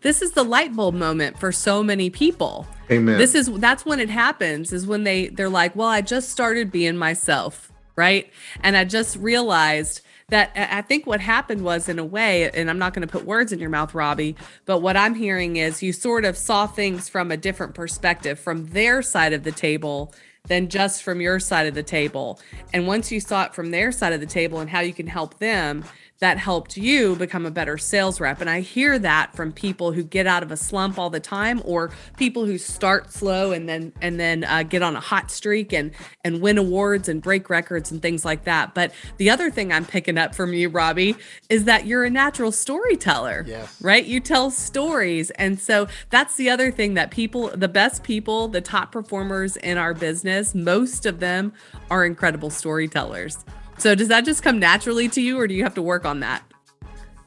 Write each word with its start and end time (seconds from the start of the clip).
this 0.00 0.22
is 0.22 0.30
the 0.32 0.44
light 0.44 0.74
bulb 0.74 0.94
moment 0.94 1.38
for 1.38 1.52
so 1.52 1.82
many 1.82 2.08
people. 2.08 2.66
Amen. 2.90 3.18
This 3.18 3.34
is 3.34 3.52
that's 3.60 3.84
when 3.84 4.00
it 4.00 4.08
happens 4.08 4.72
is 4.72 4.86
when 4.86 5.04
they 5.04 5.28
they're 5.28 5.50
like, 5.50 5.76
"Well, 5.76 5.88
I 5.88 6.00
just 6.00 6.30
started 6.30 6.72
being 6.72 6.96
myself." 6.96 7.70
Right? 7.96 8.32
And 8.62 8.74
I 8.74 8.84
just 8.84 9.16
realized 9.18 10.00
that 10.28 10.52
I 10.54 10.82
think 10.82 11.06
what 11.06 11.20
happened 11.20 11.62
was 11.62 11.88
in 11.88 11.98
a 11.98 12.04
way, 12.04 12.50
and 12.50 12.70
I'm 12.70 12.78
not 12.78 12.94
going 12.94 13.06
to 13.06 13.12
put 13.12 13.26
words 13.26 13.52
in 13.52 13.58
your 13.58 13.70
mouth, 13.70 13.94
Robbie, 13.94 14.36
but 14.64 14.80
what 14.80 14.96
I'm 14.96 15.14
hearing 15.14 15.56
is 15.56 15.82
you 15.82 15.92
sort 15.92 16.24
of 16.24 16.36
saw 16.36 16.66
things 16.66 17.08
from 17.08 17.30
a 17.30 17.36
different 17.36 17.74
perspective 17.74 18.38
from 18.38 18.66
their 18.68 19.02
side 19.02 19.32
of 19.32 19.44
the 19.44 19.52
table 19.52 20.14
than 20.48 20.68
just 20.68 21.02
from 21.02 21.20
your 21.20 21.38
side 21.38 21.66
of 21.66 21.74
the 21.74 21.82
table. 21.82 22.40
And 22.72 22.86
once 22.86 23.12
you 23.12 23.20
saw 23.20 23.44
it 23.44 23.54
from 23.54 23.70
their 23.70 23.92
side 23.92 24.12
of 24.12 24.20
the 24.20 24.26
table 24.26 24.58
and 24.58 24.68
how 24.68 24.80
you 24.80 24.92
can 24.92 25.06
help 25.06 25.38
them, 25.38 25.84
that 26.22 26.38
helped 26.38 26.76
you 26.76 27.16
become 27.16 27.44
a 27.44 27.50
better 27.50 27.76
sales 27.76 28.20
rep. 28.20 28.40
And 28.40 28.48
I 28.48 28.60
hear 28.60 28.96
that 29.00 29.34
from 29.34 29.50
people 29.50 29.90
who 29.90 30.04
get 30.04 30.24
out 30.24 30.44
of 30.44 30.52
a 30.52 30.56
slump 30.56 30.96
all 30.96 31.10
the 31.10 31.18
time, 31.18 31.60
or 31.64 31.90
people 32.16 32.46
who 32.46 32.58
start 32.58 33.12
slow 33.12 33.50
and 33.50 33.68
then 33.68 33.92
and 34.00 34.20
then 34.20 34.44
uh, 34.44 34.62
get 34.62 34.82
on 34.82 34.94
a 34.94 35.00
hot 35.00 35.32
streak 35.32 35.72
and 35.72 35.90
and 36.22 36.40
win 36.40 36.58
awards 36.58 37.08
and 37.08 37.20
break 37.20 37.50
records 37.50 37.90
and 37.90 38.00
things 38.00 38.24
like 38.24 38.44
that. 38.44 38.72
But 38.72 38.94
the 39.16 39.30
other 39.30 39.50
thing 39.50 39.72
I'm 39.72 39.84
picking 39.84 40.16
up 40.16 40.32
from 40.32 40.52
you, 40.52 40.68
Robbie, 40.68 41.16
is 41.48 41.64
that 41.64 41.86
you're 41.86 42.04
a 42.04 42.10
natural 42.10 42.52
storyteller. 42.52 43.44
Yes. 43.44 43.82
Right? 43.82 44.04
You 44.04 44.20
tell 44.20 44.52
stories, 44.52 45.30
and 45.32 45.58
so 45.58 45.88
that's 46.10 46.36
the 46.36 46.50
other 46.50 46.70
thing 46.70 46.94
that 46.94 47.10
people, 47.10 47.48
the 47.48 47.66
best 47.66 48.04
people, 48.04 48.46
the 48.46 48.60
top 48.60 48.92
performers 48.92 49.56
in 49.56 49.76
our 49.76 49.92
business, 49.92 50.54
most 50.54 51.04
of 51.04 51.18
them 51.18 51.52
are 51.90 52.04
incredible 52.04 52.50
storytellers. 52.50 53.44
So 53.82 53.96
does 53.96 54.06
that 54.08 54.24
just 54.24 54.44
come 54.44 54.60
naturally 54.60 55.08
to 55.08 55.20
you, 55.20 55.40
or 55.40 55.48
do 55.48 55.54
you 55.54 55.64
have 55.64 55.74
to 55.74 55.82
work 55.82 56.04
on 56.04 56.20
that? 56.20 56.44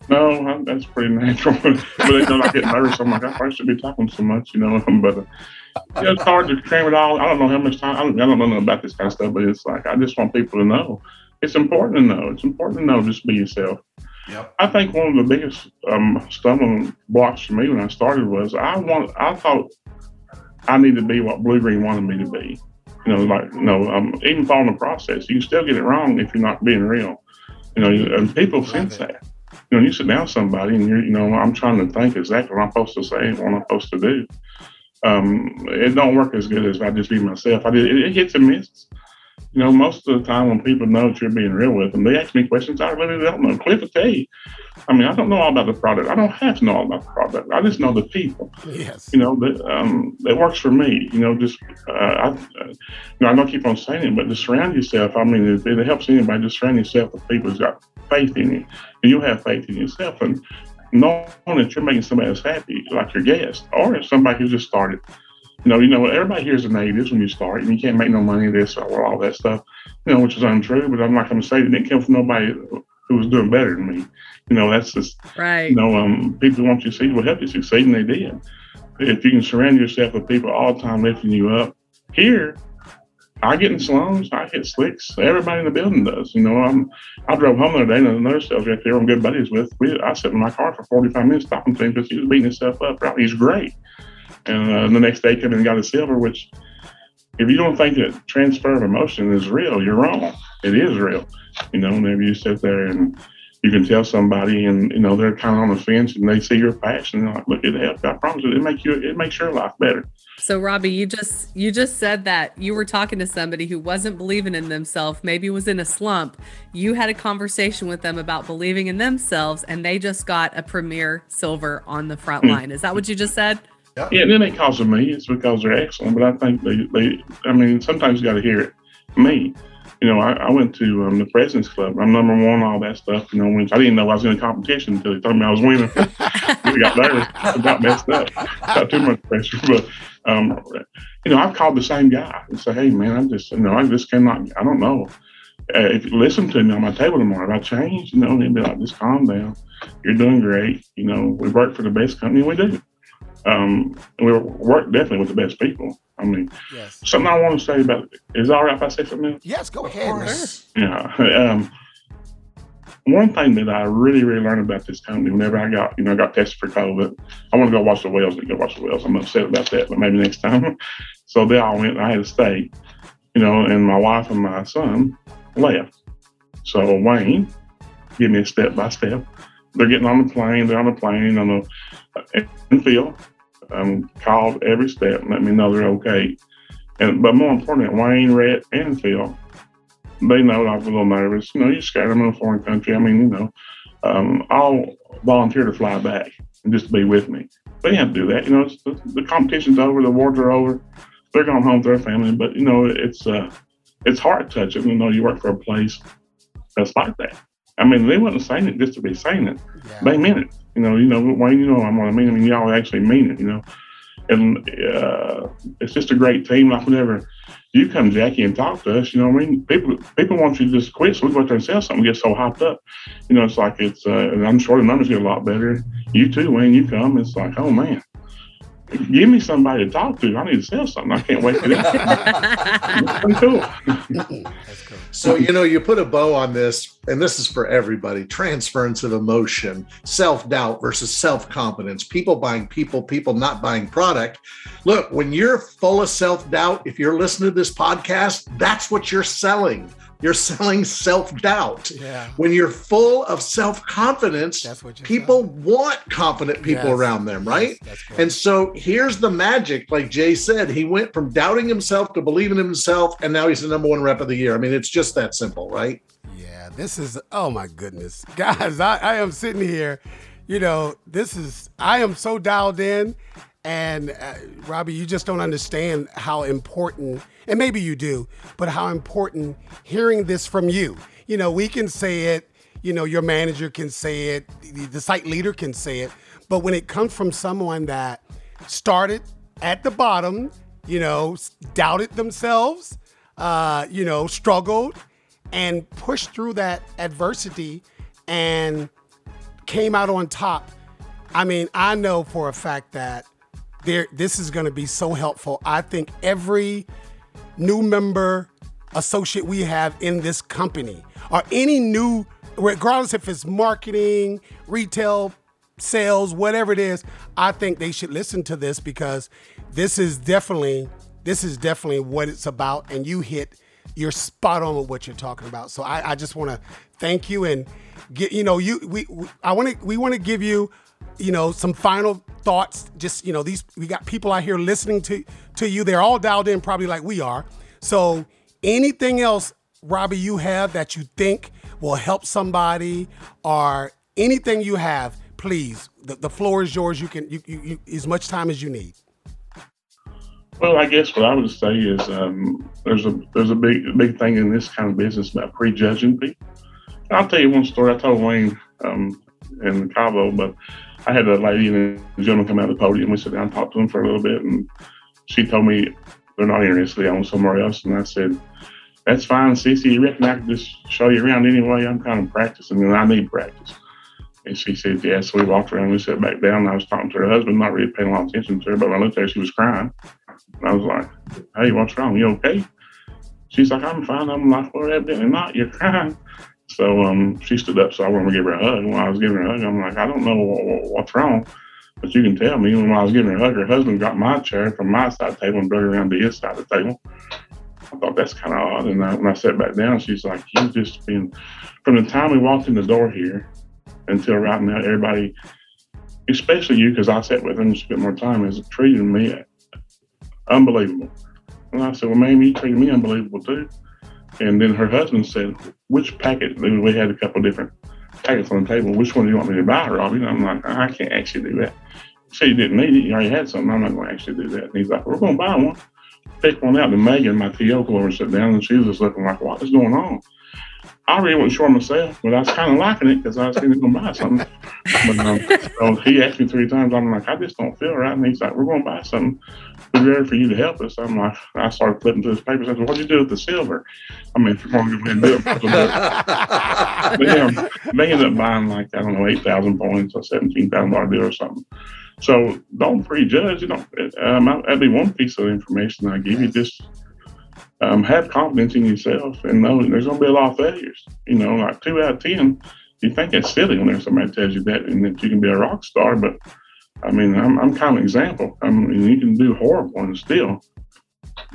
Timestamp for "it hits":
38.05-38.35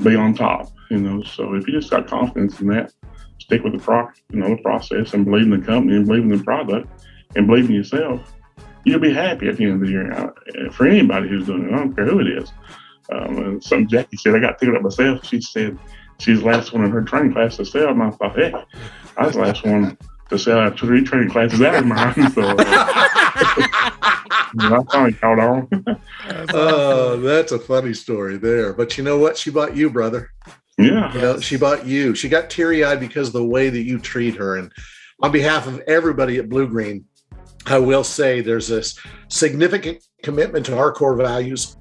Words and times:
be 0.02 0.14
on 0.14 0.34
top, 0.34 0.68
you 0.90 0.98
know. 0.98 1.22
So 1.22 1.54
if 1.54 1.66
you 1.66 1.78
just 1.78 1.90
got 1.90 2.06
confidence 2.06 2.60
in 2.60 2.68
that, 2.68 2.92
stick 3.38 3.64
with 3.64 3.72
the 3.72 3.78
pro, 3.78 4.08
you 4.30 4.40
know, 4.40 4.50
the 4.50 4.62
process 4.62 5.14
and 5.14 5.24
believe 5.24 5.44
in 5.44 5.60
the 5.60 5.66
company 5.66 5.96
and 5.96 6.06
believe 6.06 6.24
in 6.24 6.36
the 6.36 6.44
product 6.44 6.88
and 7.34 7.46
believe 7.46 7.68
in 7.68 7.74
yourself, 7.74 8.32
you'll 8.84 9.00
be 9.00 9.12
happy 9.12 9.48
at 9.48 9.56
the 9.56 9.64
end 9.64 9.74
of 9.74 9.80
the 9.80 9.88
year. 9.88 10.12
Uh, 10.12 10.70
For 10.72 10.86
anybody 10.86 11.28
who's 11.28 11.46
doing 11.46 11.68
it, 11.68 11.72
I 11.72 11.78
don't 11.78 11.94
care 11.94 12.06
who 12.06 12.20
it 12.20 12.28
is. 12.28 12.52
Um, 13.12 13.60
something 13.60 13.88
Jackie 13.88 14.16
said, 14.18 14.36
I 14.36 14.38
got 14.40 14.58
ticked 14.58 14.76
up 14.76 14.82
myself. 14.82 15.24
She 15.26 15.40
said 15.40 15.78
she's 16.20 16.40
the 16.40 16.46
last 16.46 16.72
one 16.72 16.84
in 16.84 16.90
her 16.90 17.02
training 17.02 17.32
class 17.32 17.56
to 17.56 17.64
sell. 17.64 17.88
And 17.88 18.02
I 18.02 18.10
thought, 18.10 18.36
hey, 18.36 18.52
I 19.16 19.26
was 19.26 19.34
the 19.34 19.40
last 19.40 19.64
one 19.64 19.96
to 20.28 20.38
sell 20.38 20.60
after 20.60 20.86
three 20.86 21.02
training 21.02 21.30
classes 21.30 21.60
out 21.60 21.74
of 21.74 21.86
mine. 21.86 22.30
So 22.32 22.42
uh, 22.42 22.54
I 24.58 24.82
finally 24.90 25.12
caught 25.14 25.38
on. 25.38 25.68
Oh, 26.52 27.16
that's 27.20 27.52
a 27.52 27.58
funny 27.58 27.92
story 27.92 28.36
there. 28.36 28.72
But 28.72 28.96
you 28.96 29.04
know 29.04 29.18
what? 29.18 29.36
She 29.36 29.50
bought 29.50 29.76
you, 29.76 29.90
brother. 29.90 30.30
Yeah. 30.78 31.12
You 31.12 31.20
know, 31.20 31.40
she 31.40 31.56
bought 31.56 31.86
you. 31.86 32.14
She 32.14 32.28
got 32.28 32.50
teary 32.50 32.84
eyed 32.84 33.00
because 33.00 33.28
of 33.28 33.34
the 33.34 33.44
way 33.44 33.68
that 33.68 33.82
you 33.82 33.98
treat 33.98 34.36
her. 34.36 34.56
And 34.56 34.72
on 35.22 35.32
behalf 35.32 35.66
of 35.66 35.80
everybody 35.80 36.38
at 36.38 36.48
Bluegreen, 36.48 37.04
I 37.66 37.78
will 37.78 38.04
say 38.04 38.40
there's 38.40 38.68
this 38.68 38.98
significant 39.28 40.02
commitment 40.22 40.66
to 40.66 40.78
our 40.78 40.92
core 40.92 41.16
values, 41.16 41.76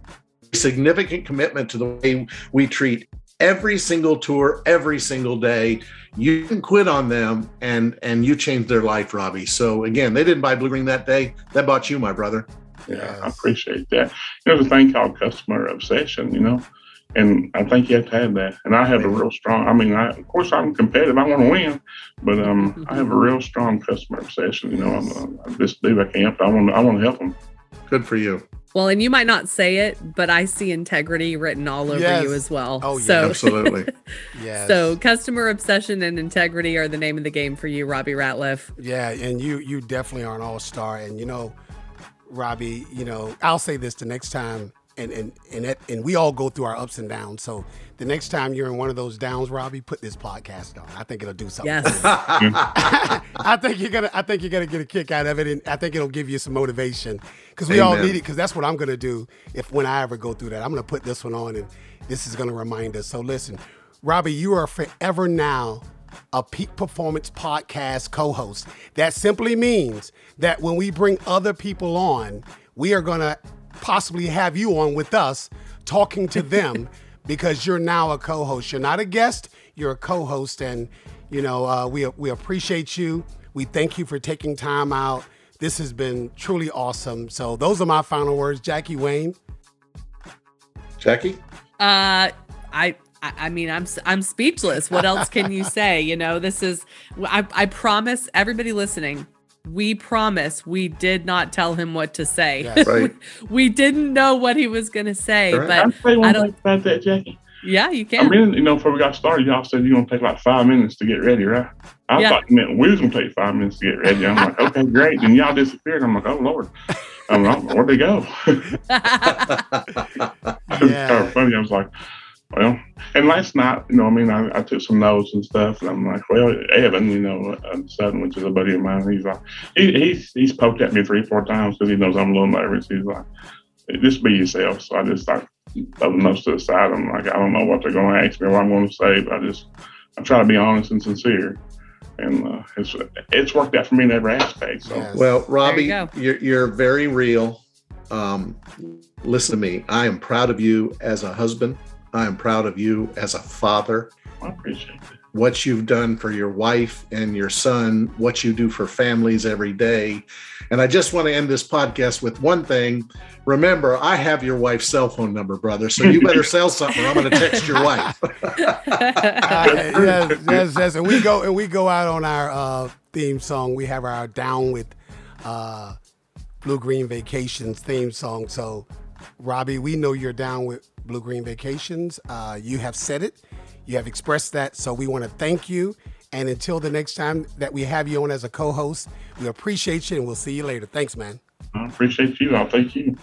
significant 0.54 1.26
commitment 1.26 1.70
to 1.72 1.78
the 1.78 1.86
way 1.86 2.28
we 2.52 2.68
treat 2.68 3.08
every 3.40 3.78
single 3.78 4.18
tour, 4.18 4.62
every 4.66 5.00
single 5.00 5.38
day. 5.38 5.82
You 6.18 6.46
can 6.46 6.62
quit 6.62 6.88
on 6.88 7.08
them 7.08 7.50
and 7.62 7.98
and 8.02 8.26
you 8.26 8.36
changed 8.36 8.68
their 8.68 8.82
life, 8.82 9.14
Robbie. 9.14 9.46
So 9.46 9.86
again, 9.86 10.14
they 10.14 10.24
didn't 10.24 10.42
buy 10.42 10.56
Bluegreen 10.56 10.86
that 10.86 11.06
day. 11.06 11.36
That 11.54 11.66
bought 11.66 11.90
you, 11.90 12.00
my 12.00 12.12
brother. 12.12 12.48
Yeah, 12.88 13.20
I 13.22 13.28
appreciate 13.28 13.90
that. 13.90 14.12
There's 14.46 14.66
a 14.66 14.70
thing 14.70 14.92
called 14.92 15.20
customer 15.20 15.68
obsession, 15.68 16.34
you 16.34 16.40
know, 16.40 16.66
and 17.16 17.52
I 17.54 17.64
think 17.64 17.90
you 17.90 17.98
have 17.98 18.06
to 18.06 18.12
have 18.12 18.34
that. 18.36 18.56
And 18.66 18.76
I 18.76 18.86
have 18.86 19.04
a 19.04 19.08
real 19.08 19.30
strong. 19.30 19.68
I 19.68 19.74
mean, 19.74 19.94
I, 19.94 20.10
of 20.10 20.28
course, 20.28 20.52
I'm 20.52 20.74
competitive. 20.74 21.18
I 21.18 21.24
want 21.24 21.44
to 21.44 21.50
win, 21.50 21.82
but 22.24 22.40
um, 22.40 22.88
I 22.90 22.96
have 22.96 23.12
a 23.12 23.16
real 23.16 23.42
strong 23.42 23.80
customer 23.80 24.20
obsession. 24.20 24.72
You 24.72 24.78
know, 24.78 24.96
I'm, 24.96 25.40
I 25.46 25.58
just 25.58 25.82
do 25.84 26.02
I 26.02 26.06
can. 26.06 26.36
I 26.40 26.50
want. 26.50 26.72
I 26.72 26.80
want 26.80 26.98
to 26.98 27.04
help 27.04 27.20
them. 27.20 27.36
Good 27.90 28.06
for 28.06 28.16
you. 28.16 28.48
Well, 28.76 28.88
and 28.88 29.02
you 29.02 29.10
might 29.10 29.26
not 29.26 29.50
say 29.50 29.78
it, 29.78 29.98
but 30.16 30.30
I 30.30 30.46
see 30.46 30.72
integrity 30.72 31.36
written 31.36 31.68
all 31.68 31.90
over 31.92 32.00
Yes. 32.00 32.24
you 32.24 32.34
as 32.34 32.52
well. 32.52 32.80
Oh, 32.84 32.98
yeah. 33.00 33.04
so, 33.06 33.26
Absolutely. 33.30 33.92
Yes. 34.44 34.68
so 34.68 34.96
customer 34.96 35.50
obsession 35.50 36.02
and 36.04 36.20
integrity 36.20 36.78
are 36.78 36.88
the 36.88 36.98
name 36.98 37.18
of 37.18 37.24
the 37.24 37.32
game 37.32 37.56
for 37.56 37.68
you, 37.68 37.86
Robbie 37.88 38.12
Ratliff. 38.14 38.70
Yeah, 38.78 39.10
and 39.10 39.42
you 39.42 39.58
you 39.58 39.82
definitely 39.82 40.26
are 40.26 40.36
an 40.36 40.42
all 40.42 40.60
star. 40.60 40.98
And 40.98 41.20
you 41.20 41.26
know, 41.26 41.54
Robbie, 42.30 42.86
you 42.94 43.06
know, 43.06 43.36
I'll 43.42 43.58
say 43.60 43.76
this 43.78 43.96
the 43.96 44.06
next 44.06 44.30
time, 44.30 44.72
and 45.00 45.12
and 45.12 45.32
and 45.52 45.66
it, 45.66 45.80
and 45.90 46.04
we 46.04 46.16
all 46.16 46.32
go 46.32 46.50
through 46.50 46.66
our 46.66 46.76
ups 46.76 46.98
and 46.98 47.10
downs. 47.10 47.42
So 47.42 47.66
the 47.98 48.06
next 48.06 48.30
time 48.30 48.54
you're 48.54 48.68
in 48.68 48.78
one 48.78 48.90
of 48.90 48.96
those 48.96 49.18
downs, 49.18 49.50
Robbie, 49.50 49.82
put 49.82 50.02
this 50.02 50.16
podcast 50.16 50.78
on. 50.80 50.88
I 50.96 51.04
think 51.04 51.22
it'll 51.22 51.34
do 51.34 51.50
something. 51.50 51.74
Yes. 51.74 52.02
I 52.04 53.58
think 53.62 53.80
you're 53.80 53.90
gonna 53.90 54.10
I 54.14 54.22
think 54.22 54.42
you're 54.42 54.52
gonna 54.52 54.66
get 54.66 54.82
a 54.82 54.86
kick 54.86 55.12
out 55.12 55.26
of 55.26 55.40
it, 55.40 55.48
and 55.48 55.62
I 55.66 55.76
think 55.76 55.96
it'll 55.96 56.08
give 56.08 56.30
you 56.30 56.38
some 56.38 56.54
motivation 56.54 57.20
because 57.50 57.70
we 57.70 57.80
all 57.80 57.96
need 57.96 58.12
it. 58.12 58.22
Because 58.22 58.36
that's 58.36 58.56
what 58.56 58.66
I'm 58.66 58.76
gonna 58.76 58.98
do 58.98 59.28
if 59.54 59.72
when 59.72 59.86
I 59.86 60.02
ever 60.02 60.18
go 60.18 60.34
through 60.34 60.50
that, 60.50 60.62
I'm 60.62 60.70
gonna 60.70 60.84
put 60.84 61.04
this 61.04 61.24
one 61.24 61.34
on, 61.34 61.56
and 61.56 61.68
this 62.08 62.28
is 62.28 62.36
gonna 62.36 62.54
remind 62.54 62.96
us. 62.96 63.08
So 63.08 63.22
listen, 63.22 63.58
Robbie, 64.04 64.34
you 64.34 64.54
are 64.54 64.68
forever 64.68 65.28
now 65.28 65.82
a 66.34 66.44
peak 66.44 66.76
performance 66.76 67.30
podcast 67.30 68.12
co-host. 68.12 68.68
That 68.96 69.14
simply 69.14 69.56
means 69.56 70.12
that 70.40 70.62
when 70.62 70.76
we 70.76 70.92
bring 70.92 71.20
other 71.28 71.54
people 71.54 71.96
on, 71.96 72.44
we 72.76 72.94
are 72.94 73.02
gonna 73.02 73.38
possibly 73.82 74.28
have 74.28 74.56
you 74.58 74.78
on 74.80 74.94
with 74.94 75.14
us 75.14 75.50
talking 75.86 76.28
to 76.30 76.42
them 76.42 76.90
because 77.28 77.66
you're 77.66 77.80
now 77.80 78.12
a 78.12 78.18
co-host. 78.18 78.72
You're 78.72 78.82
not 78.82 79.00
a 79.00 79.06
guest, 79.06 79.50
you're 79.76 79.92
a 79.92 79.96
co-host, 79.98 80.62
and 80.62 80.88
you 81.30 81.42
know 81.42 81.66
uh, 81.66 81.88
we 81.88 82.06
we 82.08 82.30
appreciate 82.30 82.98
you. 82.98 83.24
We 83.54 83.66
thank 83.66 83.98
you 83.98 84.06
for 84.06 84.20
taking 84.20 84.56
time 84.56 84.94
out. 84.94 85.24
This 85.60 85.78
has 85.80 85.92
been 85.92 86.32
truly 86.36 86.70
awesome. 86.72 87.30
So 87.30 87.56
those 87.58 87.82
are 87.82 87.86
my 87.86 88.02
final 88.02 88.38
words, 88.38 88.60
Jackie 88.62 88.96
Wayne. 88.96 89.36
Jackie? 90.98 91.38
Uh, 91.80 92.30
I. 92.72 92.96
I 93.22 93.34
I 93.38 93.50
mean, 93.50 93.70
I'm 93.70 93.84
s- 93.84 94.00
I'm 94.06 94.22
speechless. 94.22 94.90
What 94.90 95.04
else 95.04 95.28
can 95.28 95.52
you 95.52 95.64
say? 95.80 96.00
You 96.02 96.16
know, 96.16 96.40
this 96.40 96.64
is. 96.64 96.86
I 97.26 97.46
I 97.54 97.66
promise 97.66 98.30
everybody 98.34 98.72
listening. 98.72 99.28
We 99.68 99.94
promise 99.96 100.66
we 100.66 100.88
did 100.88 101.26
not 101.26 101.52
tell 101.54 101.76
him 101.76 101.94
what 101.94 102.14
to 102.16 102.26
say. 102.26 102.64
Yes. 102.64 102.88
Right. 102.88 103.14
we 103.50 103.70
didn't 103.70 104.14
know 104.14 104.36
what 104.36 104.56
he 104.56 104.68
was 104.68 104.90
going 104.90 105.06
to 105.06 105.16
say, 105.16 105.54
Right. 105.54 105.68
Can 105.68 105.92
I 105.92 105.94
but 106.04 106.26
I 106.26 106.32
don't. 106.34 106.60
about 106.60 106.84
that, 106.84 107.02
Jackie? 107.02 107.38
Yeah, 107.64 107.90
you 107.92 108.06
can. 108.06 108.26
I 108.26 108.30
mean, 108.30 108.54
you 108.54 108.62
know, 108.62 108.76
before 108.76 108.94
we 108.94 109.00
got 109.00 109.16
started, 109.16 109.46
y'all 109.46 109.66
said 109.66 109.84
you're 109.84 109.94
gonna 109.96 110.08
take 110.08 110.22
like 110.22 110.40
five 110.40 110.66
minutes 110.66 110.96
to 110.96 111.06
get 111.06 111.16
ready, 111.16 111.44
right? 111.44 111.68
I 112.08 112.22
Yeah. 112.22 112.30
thought 112.30 112.50
you 112.50 112.56
meant 112.56 112.78
we 112.78 112.90
was 112.90 113.02
gonna 113.02 113.12
take 113.12 113.34
five 113.34 113.54
minutes 113.54 113.80
to 113.80 113.86
get 113.92 114.00
ready. 114.00 114.26
I'm 114.26 114.38
like, 114.38 114.58
okay, 114.62 114.84
great. 114.86 115.22
And 115.24 115.36
y'all 115.36 115.54
disappeared. 115.54 116.02
I'm 116.04 116.16
like, 116.16 116.26
oh 116.26 116.38
Lord. 116.38 116.70
I'm 117.30 117.44
like, 117.44 117.58
oh, 117.58 117.76
where'd 117.76 117.88
they 117.90 117.98
go? 117.98 118.26
It 120.72 120.84
was 120.84 120.92
kind 120.94 121.26
of 121.28 121.34
funny. 121.34 121.56
I 121.56 121.60
was 121.60 121.72
like, 121.72 121.88
well, 122.56 122.80
and 123.14 123.28
last 123.28 123.56
night, 123.56 123.84
you 123.90 123.98
know, 123.98 124.08
I 124.08 124.10
mean, 124.10 124.30
I, 124.30 124.58
I 124.58 124.64
took 124.64 124.82
some 124.82 125.00
notes 125.00 125.34
and 125.34 125.46
stuff, 125.46 125.82
and 125.82 125.90
I'm 125.90 126.06
like, 126.06 126.28
well, 126.30 126.56
Evan, 126.74 127.12
you 127.12 127.20
know, 127.20 127.54
uh, 127.54 127.78
Sutton, 127.86 128.22
which 128.22 128.38
is 128.38 128.44
a 128.44 128.50
buddy 128.50 128.74
of 128.74 128.82
mine, 128.82 129.10
he's 129.12 129.24
like, 129.24 129.40
he, 129.76 129.92
he's 129.92 130.32
he's 130.34 130.54
poked 130.54 130.82
at 130.82 130.94
me 130.94 131.04
three, 131.04 131.24
four 131.24 131.46
times 131.46 131.78
because 131.78 131.92
he 131.92 131.96
knows 131.96 132.18
I'm 132.18 132.32
a 132.32 132.34
little 132.34 132.48
nervous. 132.48 132.88
He's 132.88 133.06
like, 133.06 133.26
just 134.02 134.24
be 134.24 134.32
yourself. 134.32 134.82
So 134.82 134.98
I 134.98 135.04
just 135.04 135.28
like 135.28 135.48
throw 135.98 136.12
the 136.12 136.18
notes 136.18 136.44
to 136.46 136.54
the 136.54 136.60
side. 136.60 136.92
I'm 136.92 137.10
like, 137.10 137.28
I 137.28 137.38
don't 137.38 137.54
know 137.54 137.66
what 137.66 137.84
they're 137.84 137.92
going 137.92 138.16
to 138.16 138.28
ask 138.28 138.42
me, 138.42 138.48
or 138.48 138.52
what 138.52 138.62
I'm 138.62 138.70
going 138.70 138.88
to 138.88 138.94
say, 138.94 139.22
but 139.22 139.34
I 139.34 139.46
just 139.46 139.68
I 140.18 140.24
try 140.24 140.40
to 140.40 140.46
be 140.46 140.58
honest 140.58 140.90
and 140.90 141.02
sincere, 141.02 141.56
and 142.18 142.48
uh, 142.48 142.64
it's 142.78 142.96
it's 143.32 143.54
worked 143.54 143.76
out 143.76 143.86
for 143.86 143.96
me 143.96 144.06
in 144.06 144.12
every 144.12 144.34
aspect. 144.34 144.84
So. 144.84 144.96
Yes. 144.96 145.16
Well, 145.16 145.46
Robbie, 145.48 145.88
go. 145.88 146.10
you're, 146.16 146.38
you're 146.38 146.68
very 146.68 147.08
real. 147.08 147.62
Um, 148.10 148.60
listen 149.24 149.52
to 149.54 149.62
me. 149.62 149.86
I 149.88 150.08
am 150.08 150.20
proud 150.20 150.50
of 150.50 150.60
you 150.60 150.96
as 151.00 151.22
a 151.22 151.32
husband. 151.32 151.78
I 152.14 152.26
am 152.26 152.36
proud 152.36 152.66
of 152.66 152.78
you 152.78 153.10
as 153.16 153.36
a 153.36 153.40
father. 153.40 154.12
I 154.42 154.50
appreciate 154.50 154.96
it. 154.96 155.02
What 155.32 155.64
you've 155.64 155.86
done 155.86 156.18
for 156.18 156.32
your 156.32 156.50
wife 156.50 157.06
and 157.12 157.36
your 157.36 157.52
son, 157.52 158.12
what 158.18 158.44
you 158.44 158.52
do 158.52 158.68
for 158.70 158.88
families 158.88 159.46
every 159.46 159.74
day. 159.74 160.24
And 160.72 160.82
I 160.82 160.88
just 160.88 161.14
want 161.14 161.28
to 161.28 161.34
end 161.34 161.48
this 161.50 161.68
podcast 161.68 162.24
with 162.24 162.42
one 162.42 162.64
thing. 162.66 163.10
Remember, 163.46 163.98
I 163.98 164.16
have 164.16 164.44
your 164.44 164.58
wife's 164.58 164.88
cell 164.88 165.08
phone 165.08 165.34
number, 165.34 165.56
brother. 165.58 165.90
So 165.90 166.06
you 166.06 166.22
better 166.22 166.44
sell 166.56 166.70
something 166.70 167.04
or 167.04 167.08
I'm 167.10 167.14
going 167.14 167.30
to 167.30 167.38
text 167.38 167.68
your 167.68 167.84
wife. 167.84 168.20
Uh, 168.92 169.66
yes, 169.74 170.42
yes, 170.50 170.76
yes. 170.78 170.96
And 170.96 171.08
we 171.08 171.22
go 171.22 171.42
and 171.44 171.56
we 171.56 171.68
go 171.68 171.88
out 171.88 172.08
on 172.08 172.24
our 172.24 172.52
uh, 172.52 172.90
theme 173.14 173.40
song. 173.40 173.74
We 173.76 173.86
have 173.86 174.04
our 174.04 174.28
down 174.28 174.72
with 174.72 174.88
uh, 175.44 175.96
Bluegreen 176.62 177.08
Vacations 177.08 177.80
theme 177.80 178.12
song. 178.12 178.48
So, 178.48 178.86
Robbie, 179.40 179.80
we 179.80 179.96
know 179.96 180.14
you're 180.14 180.34
down 180.34 180.66
with 180.66 180.90
Bluegreen 181.10 181.44
Vacations. 181.44 182.20
Uh, 182.30 182.60
you 182.62 182.78
have 182.78 182.96
said 182.96 183.24
it. 183.24 183.42
You 183.86 183.98
have 183.98 184.08
expressed 184.08 184.54
that. 184.54 184.76
So 184.76 184.94
we 184.94 185.08
want 185.08 185.24
to 185.24 185.30
thank 185.32 185.68
you. 185.68 185.96
And 186.32 186.48
until 186.48 186.80
the 186.80 186.92
next 186.92 187.16
time 187.16 187.48
that 187.58 187.74
we 187.74 187.84
have 187.86 188.08
you 188.08 188.24
on 188.24 188.30
as 188.30 188.44
a 188.44 188.50
co-host, 188.50 189.10
we 189.42 189.48
appreciate 189.48 190.12
you 190.12 190.18
and 190.18 190.28
we'll 190.28 190.36
see 190.36 190.54
you 190.54 190.64
later. 190.64 190.86
Thanks, 190.86 191.18
man. 191.18 191.40
I 191.74 191.88
appreciate 191.88 192.40
you. 192.40 192.56
I'll 192.56 192.70
thank 192.70 192.96
you. 192.96 193.18